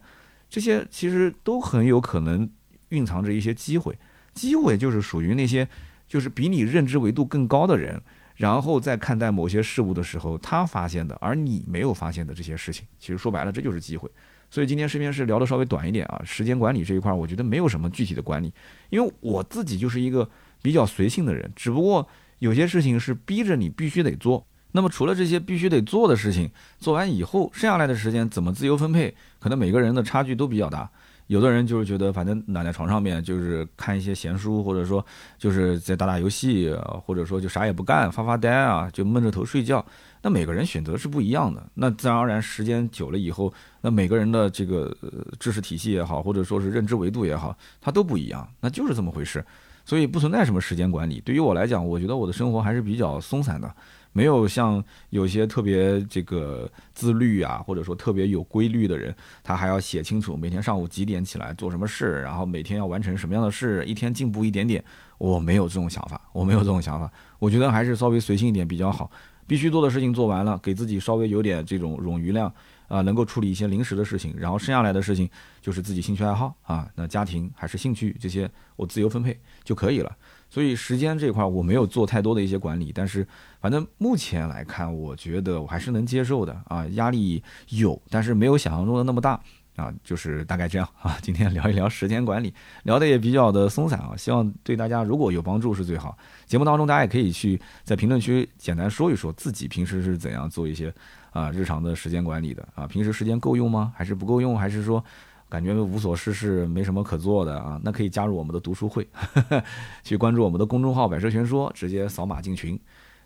[0.50, 2.50] 这些其实都很有可能
[2.88, 3.96] 蕴藏着一些机会。
[4.38, 5.68] 机会就是属于那些
[6.06, 8.00] 就是比你认知维度更高的人。
[8.36, 14.08] 然后在看待某些事物的时候，他发现的，而你没有发现的这些事情，其实说白了，这就是机会。
[14.48, 18.52] 所以今天视频是聊的稍微短一点啊，时间管理这一块，我觉得没有什么具体的管理，
[18.90, 20.30] 因为我自己就是一个
[20.62, 22.08] 比较随性的人，只不过
[22.38, 24.46] 有些事情是逼着你必须得做。
[24.70, 30.88] 那么除了这些必须得做的事情，做完以后，剩下来的时间怎么自由分配，可能每个人的差距都比较大。
[31.28, 35.04] 有的人就是觉得，反正懒在床上面，就是看一些闲书，或者说
[35.38, 36.74] 就是在打打游戏，
[37.04, 39.84] 或者说就啥也不干，发发呆啊，就闷着头睡觉。
[40.20, 41.64] 那每个人选择是不一样的。
[41.74, 43.52] 那自然而然，时间久了以后，
[43.82, 44.92] 那每个人的这个
[45.38, 49.44] 知识体系也好，或者说是认知维度也好，它都不一样，那就是这么回事。
[49.84, 51.20] 所以不存在什么时间管理。
[51.24, 53.74] 对于我来讲，我觉得我的生活还是比较松散的。
[54.18, 59.14] 没有像有些特别这个自律啊，或者说特别有规律的人，
[59.44, 64.82] 他还要写清楚每天上午几点起来做什么事，然后每天要完成什么样的事，一天进步一点点。
[65.18, 67.08] 我没有这种想法，我没有这种想法。
[67.38, 69.08] 我觉得还是稍微随性一点比较好。
[69.46, 72.52] 必须做的事情做完了，给自己稍微有点这种冗余量
[72.88, 75.30] 啊，能够处理一些临时的事情，然后剩下来的事情
[75.62, 80.16] 就是自己兴趣爱好啊，那家庭还是兴趣这些我自由分配就可以了。
[80.50, 83.26] 所以时间这块我没有做太多的一些管理，但是
[83.60, 89.38] 反正目前来看，我觉得我还是能接受的啊，压力有，但是没有想象中的那么大
[89.76, 91.18] 啊，就是大概这样啊。
[91.20, 96.16] 今天聊一聊时间管理，聊的也比较的松散啊，希望对大家如果有帮助是最好。
[96.46, 100.92] 节目当中大家也可以去在评论区简单说一说自己平时是怎样做一些
[101.30, 103.92] 啊日常的时间管理的啊，平时时间够用吗？
[103.94, 104.58] 还是不够用？
[104.58, 105.04] 还是说？
[105.48, 109.06] 感觉无所事事，没什么可做的啊，那可以加入我们的读书会，
[110.04, 112.78] 去关注我们的公众号“百车全说”，直接扫码进群。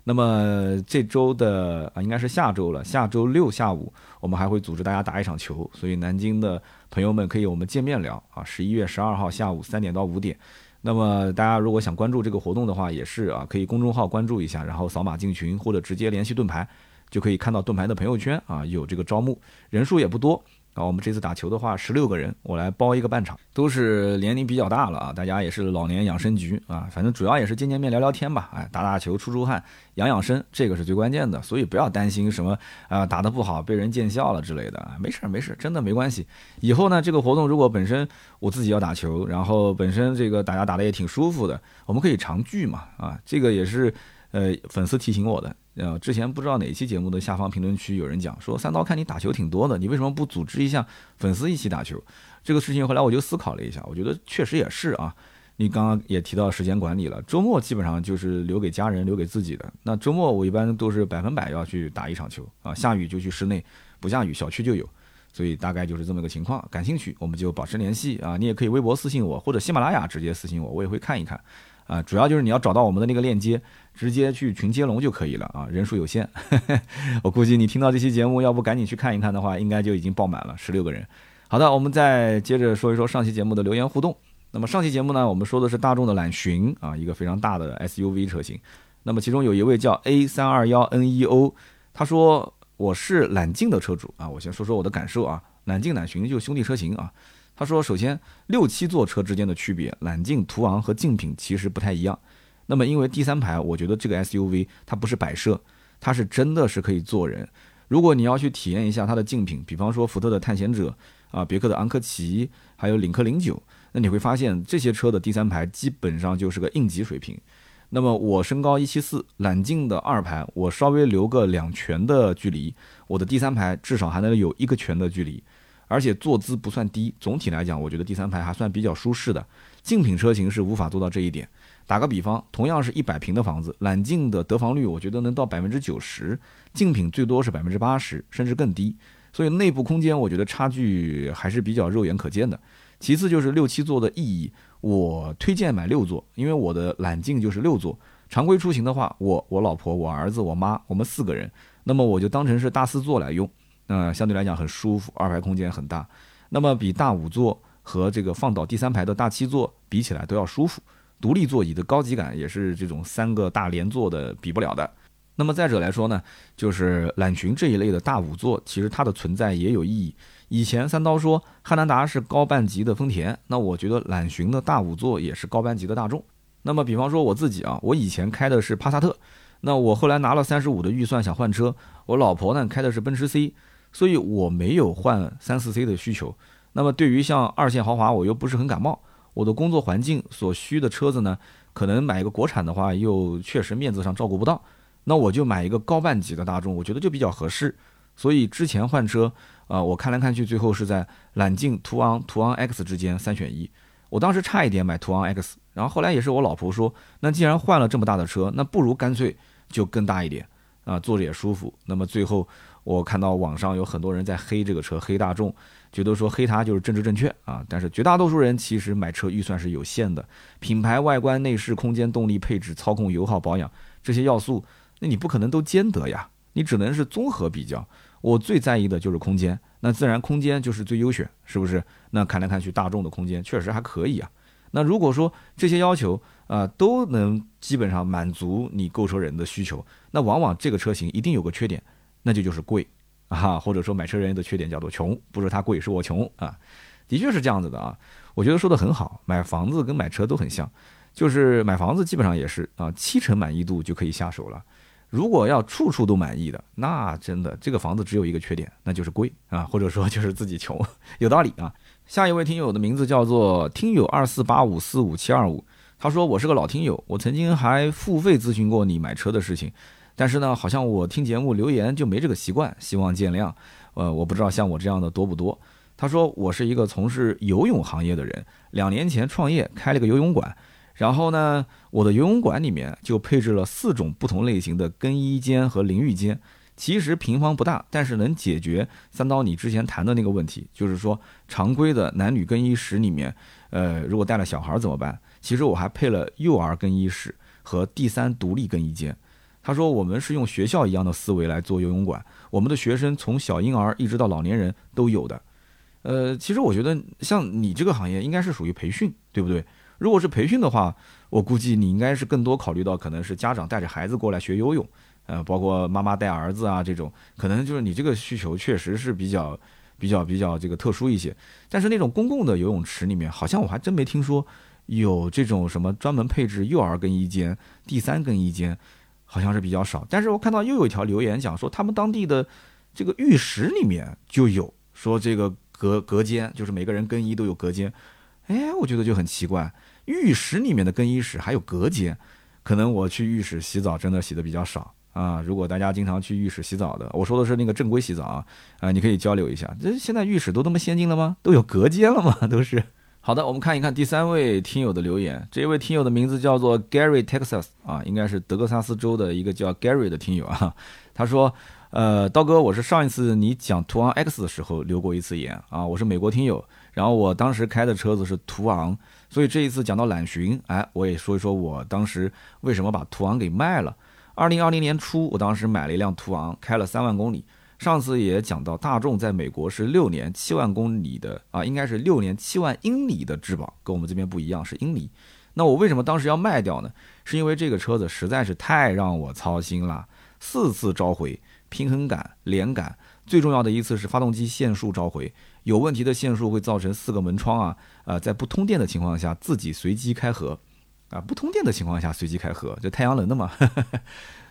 [0.05, 6.61] 那么这周的啊，应该是下周了，下周六下午我们还会组织大家打一场球，所以南京的
[6.91, 8.43] 朋友们可以我们见面聊啊。
[8.43, 10.37] 十一月十二号下午三点到五点，
[10.81, 16.67] 那么大家如果想关注这个活动的话，也是啊，可以公众号关注一下，然后扫码进群，或者直接联系盾牌，
[17.09, 20.43] 就可以看到盾牌的朋友圈啊，有这个招募，人数也不多。
[20.73, 29.63] 啊，我们这次打球的话，十六个人，我来包一个半场，都是年龄比较大了啊，大家也是老年养生局啊，反正主要也是见见面、聊聊天吧，哎，打打球、出出汗、
[29.95, 32.57] 养养生，这个是最关键的，所以不要担心什么
[32.89, 36.25] 啊打得不好被人见笑了之类的，没事没事，真的没关系。
[36.59, 38.07] 以后呢，这个活动如果本身
[38.39, 43.93] 我自己要打球，然后本身这个大家打得也挺舒服的，我们可以常聚嘛，啊，这个也是
[44.31, 45.55] 呃粉丝提醒我的。
[45.75, 50.85] 呃，之前不知道哪期节目的下方评论区有人讲说，三刀看你打球挺多的，你为什么不组织一下
[51.17, 52.01] 粉丝一起打球？
[52.43, 55.15] 这个事情后来我就思考了一下，我觉得确实也是啊。
[55.55, 59.71] 你刚刚也提到时间管理了，周末基本上就是留给家人、留给自己的。
[59.83, 63.63] 那周末我一般都是百分百要去打一场球啊，下雨就去室内，
[63.99, 64.87] 不下雨小区就有，
[65.31, 66.67] 所以大概就是这么个情况。
[66.71, 71.39] 感兴趣我们就保持联系啊，你也可以微博私信我，或者喜马拉雅直接私信我，我也会看一看。
[71.87, 73.61] 啊，主要就是你要找到我们的那个链接，
[73.93, 76.27] 直接去群接龙就可以了啊，人数有限。
[77.23, 81.05] 我估计你听到这期节目，要不赶紧去看一看的话，应该就已经爆满了，十六个人。
[81.47, 84.15] 好的，我们再接着说一说上期节目的留言互动。
[84.51, 88.59] 那么上期节目呢，我们说的是大众的揽巡啊，一个非常大的 SUV 车型。
[89.03, 91.53] 那么其中有一位叫 A 三二幺 N E O，
[91.93, 97.11] 他说我是揽境的车主啊，我先说说我的感受啊，揽境揽巡就兄弟车型啊。
[97.55, 102.17] 他说首先六七座车之间的区别，揽境、途昂和竞品其实不太一样。
[102.65, 105.61] 那么因为第三排，我觉得这个 SUV 它不是摆设，
[105.99, 107.47] 它是真的是可以坐人。
[107.87, 110.95] 如果你要去体验一下它的竞品，比方说福特的探险者
[111.31, 117.37] 啊，别克的昂科旗，还有领克零九，那你会发现这些车的第三排基本上就是个应急水平。
[117.89, 122.73] 那么我身高一七四，揽境的二排我稍微留个两拳的距离，
[123.05, 125.43] 我的第三排至少还能有一个拳的距离，
[125.93, 127.13] 而且坐姿不算低。
[127.19, 129.45] 总体来讲，我觉得第三排还算比较舒适的。
[129.83, 131.47] 竞品车型是无法做到这一点。
[131.85, 136.39] 打个比方，同样是一百平的房子，揽境的得房率我觉得能到百分之九十，
[136.73, 138.95] 竞品最多是百分之八十，甚至更低。
[139.31, 142.59] 所以内部空间我觉得差距还是比较肉眼可见的。
[142.99, 144.51] 其次就是六七座的意义。
[144.81, 147.97] 我推荐买六座，因为我的揽境就是六座。
[148.29, 151.49] 常规出行的话，我、我老婆、我儿子、我妈，我们四个人，
[151.83, 153.47] 那么我就当成是大四座来用，
[153.95, 156.07] 嗯相对来讲很舒服，二排空间很大。
[156.49, 160.81] 那么比大五座和这个放倒第三排的大七座比起来都要舒服，
[161.21, 164.89] 独立座椅的高级感也是这种三个大连座的比不了的。
[165.35, 166.21] 那么再者来说呢，
[166.57, 170.15] 就是揽巡这一类的大五座，其实它的存在也有意义。
[170.47, 176.23] 以前三刀说汉兰达是高半级的丰田，那我觉得揽巡的大五座也是高半级的大众。
[176.61, 179.17] 那么比方说我自己啊，我以前开的是帕萨特，
[179.61, 181.75] 那我后来拿了三十五的预算想换车，
[182.05, 183.53] 我老婆呢开的是奔驰 C，
[183.93, 186.35] 所以我没有换三四 C 的需求。
[186.73, 188.99] 那么对于像二线豪华，我又不是很感冒，
[189.33, 191.37] 我的工作环境所需的车子呢，
[191.71, 194.61] 可能买一个国产的话又确实面子上照顾不到，
[195.05, 197.73] 那我就买一个高半级的大众，我觉得就比较合适。
[198.17, 199.31] 所以之前换车。
[199.67, 203.67] 啊，我看来看去，最后是在揽境、途昂、途昂 X 之间三选一。
[204.09, 209.35] 我当时差一点买途昂 X，然后后来也是我老婆说，那既然换了这么大的车，那不如干脆
[209.69, 210.45] 就更大一点
[210.83, 211.73] 啊，坐着也舒服。
[211.85, 212.47] 那么最后
[212.83, 215.53] 我看到网上有很多人在黑这个车，黑大众，
[215.91, 217.65] 觉得说黑它就是政治正确啊。
[217.69, 220.23] 但是绝大多数人其实买车预算是有限的，
[220.59, 223.69] 品牌、外观、内饰、空间、动力、配置、操控、油耗、保养
[224.01, 224.63] 这些要素，
[224.99, 227.87] 那你不可能都兼得呀，你只能是综合比较。
[228.21, 231.83] 我最在意的就是空间，那自然空间就是最优选，是不是？
[232.11, 234.29] 那看来看去，大众的空间确实还可以啊。
[234.71, 241.83] 那如果说这些要求啊都能基本上满足你购车人的需求，那往往这个车型一定有个缺点，
[242.23, 242.87] 那就就是贵
[243.27, 246.57] 啊，或者说买车人的缺点叫做穷，不是他贵，是我穷啊。
[247.07, 247.95] 的确是这样子的啊。
[248.33, 250.67] 我觉得说的很好，买房子跟买车都很像，
[251.13, 254.63] 就是买房子基本上也是啊，七成满意度就可以下手了。
[255.09, 260.83] 如果要处处都满意的，那真的这个房子只有一个缺点，那就是贵啊，或者说就是自己穷，
[261.19, 261.71] 有道理啊。
[262.07, 265.63] 下一位听友的名字叫做听友二四八五四五七二五，
[265.99, 269.71] 他说我是个老听友，我曾经还付费咨询过你买车的事情，
[270.15, 273.53] 但是呢，好像我听节目留言就没这个习惯，希望见谅。
[273.95, 275.59] 呃，我不知道像我这样的多不多。
[275.95, 280.55] 他说我是一个从事游泳行业的人，两年前创业开了个游泳馆。
[280.95, 286.39] 然后呢，我的游泳馆里面就配置了四种不同类型的更衣间和淋浴间。
[286.75, 293.33] 其实平方不大，但是能解决三刀你之前谈的那个问题，就是说常规的男女更衣室里面，
[293.69, 295.17] 呃，如果带了小孩怎么办？
[295.39, 299.15] 其实我还配了幼儿更衣室和第三独立更衣间。
[299.63, 305.41] 他说我们是用学校一样的思维来做游泳馆，我们的学生从小婴儿一直到老年人都有的。
[306.01, 309.63] 呃，其实我觉得像你这个行业应该是属于培训，对不对？
[309.99, 310.93] 如果是培训的话，
[311.29, 314.85] 我估计你应该是更多考虑到可能是家长带着孩子过来学游泳，
[315.27, 319.57] 呃，包括妈妈带儿子啊这种，可能就是你这个需求确实是比较、
[319.97, 321.33] 比较、比较这个特殊一些。
[321.69, 324.45] 但是那种公共的游泳池里面，好像我还真没听说
[324.87, 327.57] 有这种什么专门配置幼儿更衣间、
[327.87, 328.77] 第三更衣间，
[329.33, 330.05] 好像是比较少。
[330.07, 332.45] 但是我看到又有一条留言讲说，他们当地的
[332.93, 337.91] 这个浴室里面就有说这个隔隔间，就是每个人更衣都有隔间。
[338.45, 339.73] 哎，我觉得就很奇怪。
[340.05, 342.15] 浴室里面的更衣室还有隔间，
[342.61, 345.41] 可能我去浴室洗澡真的洗的比较少啊。
[345.41, 348.45] 如果大家经常去浴室洗澡的，我说的是那个正规洗澡啊，
[348.81, 349.75] 啊，你可以交流一下。
[349.81, 351.37] 这现在浴室都那么先进了吗？
[351.41, 352.45] 都有隔间了吗？
[352.47, 352.83] 都是。
[353.25, 355.47] 好的，我们看一看第三位听友的留言。
[355.49, 360.75] 这位听友的名字叫做 Gary Texas 啊，应该是德克萨斯州的一个叫 Gary 的听友啊。
[361.15, 361.53] 他说。
[361.91, 368.97] 呃，刀哥，我是上一次你讲途昂 X 的时候留过一次言啊，我是美国听友，然后我当时开的车子是途昂，
[369.29, 373.95] 所以这一次讲到揽巡，哎，我也说一说我当时为什么把途昂给卖了。
[374.33, 377.45] 二零二零年初，我当时买了一辆途昂，开了三万公里。
[377.83, 385.11] 上次也讲到，大众在美国是六年七万公里的啊，应该是六年七万英里的质保，跟我们这边不一样，是英里。
[385.55, 386.91] 那我为什么当时要卖掉呢？
[387.25, 390.07] 是因为这个车子实在是太让我操心了，
[390.39, 400.57] 四次召回，平衡感、连感，最重要的一次是发动机限速召回，有问题的限速会造成四个门窗啊，呃，在不通电的情况下自己随机开合，
[401.09, 403.51] 啊，不通电的情况下随机开合，就太阳能的嘛。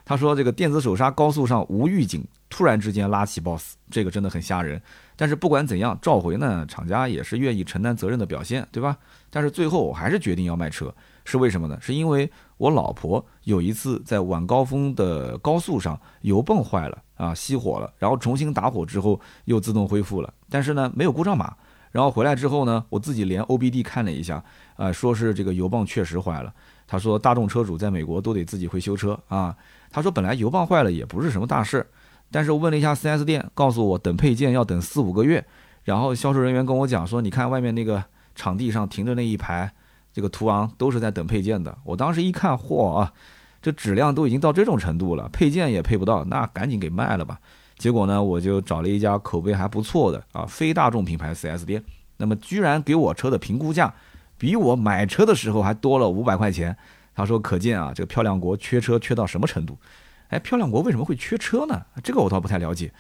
[0.05, 4.81] 他说这个电子手刹高速上无预警，突然之间拉起 BOSS，这个真的很吓人。
[5.15, 8.97] 但是不管怎样，召回呢，厂家也是愿意承担责任的表现，对吧？
[9.31, 10.93] 但是最后我还是决定要卖车，
[11.25, 11.79] 是为什么呢？
[11.81, 21.55] 是因为我老婆有一次在晚高峰的高速上油泵坏了啊，熄火了，然后重新打火之后又自动恢复了，但是呢没有故障码。
[21.93, 24.43] 然后回来之后呢，我自己连 OBD 看了一下，
[24.77, 26.53] 呃，说是这个油泵确实坏了。
[26.87, 29.55] 他说大众车主在美国都得自己会修车啊。
[29.93, 31.87] 他说本来油泵坏了也不是什么大事，
[32.31, 35.45] 但是我问了一下 4S 店，告诉我等配件要等四五个月。
[35.85, 38.03] 然后销售人员跟我讲说，你看外面那个
[38.35, 39.71] 场地上停着那一排，
[40.13, 41.77] 这个途昂都是在等配件的。
[41.85, 43.13] 我当时一看，嚯啊，
[43.61, 47.39] 这质量都已经到这种程度了，配件也配不到，那赶紧给卖了吧。
[47.77, 51.83] 结果呢，我就找了一家口碑还不错的啊非大众品牌 4S 店，
[52.17, 53.93] 那么居然给我车的评估价
[54.39, 56.77] 比我买车的时候还多了五百块钱。
[57.15, 59.79] 他说：“可见啊，这个漂亮国缺车缺到什么程度？
[60.29, 61.83] 哎，漂亮国为什么会缺车呢？
[62.03, 62.93] 这个我倒不太了解。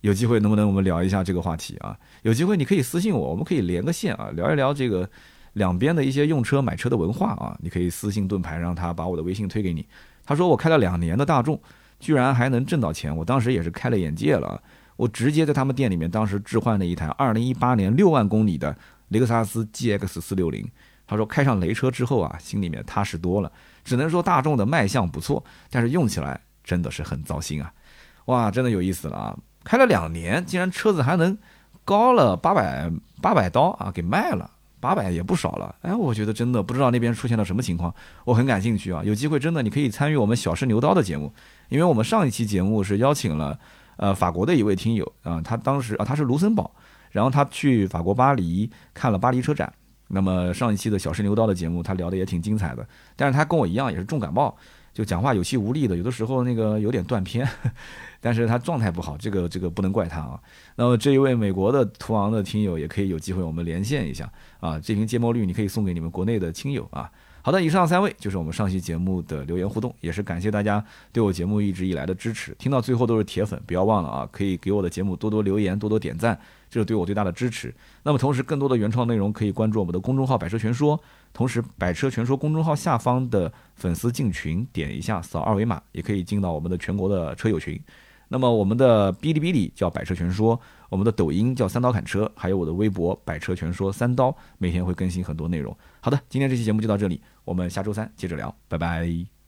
[0.00, 1.94] 有机会能不能我们聊一下这个话题啊？
[2.22, 5.06] 有机会你可以私信我，我们可以连个线啊，聊一聊这个
[5.52, 7.54] 两边的一些用车买车的文化啊。
[7.60, 9.86] 你可以私信盾牌，让他把我的微信推给你。
[10.24, 11.60] 他说我开了两年的大众，
[11.98, 14.62] 居然还能挣到钱，我当时也是开了眼界了。
[14.96, 18.74] 我直接在他们店里面当时置换了一台2018年六万公里的
[19.08, 20.66] 雷克萨斯 GX 460。”
[21.10, 23.50] 他说开上雷车之后啊，心里面踏实多了。
[23.82, 27.72] 只能说大众的卖相不错，但是用起来真的是很糟心啊！
[28.26, 29.36] 哇，真的有意思了啊！
[29.64, 31.36] 开了两年，竟然车子还能
[31.84, 32.88] 高了八百
[33.20, 34.48] 八百刀啊，给卖了
[34.78, 35.74] 八百也不少了。
[35.82, 37.92] 哎，我觉得真的不知道那边出现了什么情况，
[38.24, 39.02] 我很感兴趣啊！
[39.04, 41.34] 有机会真的你可以参与我们小试牛刀的节目，
[41.70, 43.58] 因为我们上一期节目是邀请了
[43.96, 46.70] 呃法国的一位听友啊，他当时啊他是卢森堡，
[47.10, 49.72] 然后他去法国巴黎看了巴黎车展。
[50.12, 52.86] 那么上一期的小试牛刀的节目，他聊的也挺精彩的，
[53.16, 54.54] 但是他跟我一样也是重感冒，
[54.92, 57.48] 就讲话有气无力的，有的时候那个有点断片，
[58.20, 60.40] 但是他状态不好，这个这个不能怪他啊。
[60.76, 67.10] 那么这一位美国的途昂的听友也可以有机会我们连线一下啊，这瓶芥末绿你可以送给你们国内的亲友啊。
[67.42, 76.38] 好的，以上三位就是我们上期节目的留言互动，也是感谢大家对我节目一直以来的支持，听到最后都是铁粉，不要忘了啊，可以给我的节目多多留言，多多点赞。
[76.70, 77.74] 这是对我最大的支持。
[78.04, 80.98] 那么，同时更多的原创内容可以关注我们的公众号“百车全说”，
[81.34, 87.78] 同时“百车全说”公众号下方的粉丝进群，点一下扫二维码，也可以进到我们的全国的车友群。
[88.28, 90.58] 那么，我们的哔哩哔哩叫“百车全说”，
[90.88, 95.76] 我们的抖音叫“三刀砍车”，还有我的微博“百车全说三刀”，每天会更新很多内容。
[96.00, 99.39] 好的，今天这期节目就到这里，我们下周三接着聊，拜拜。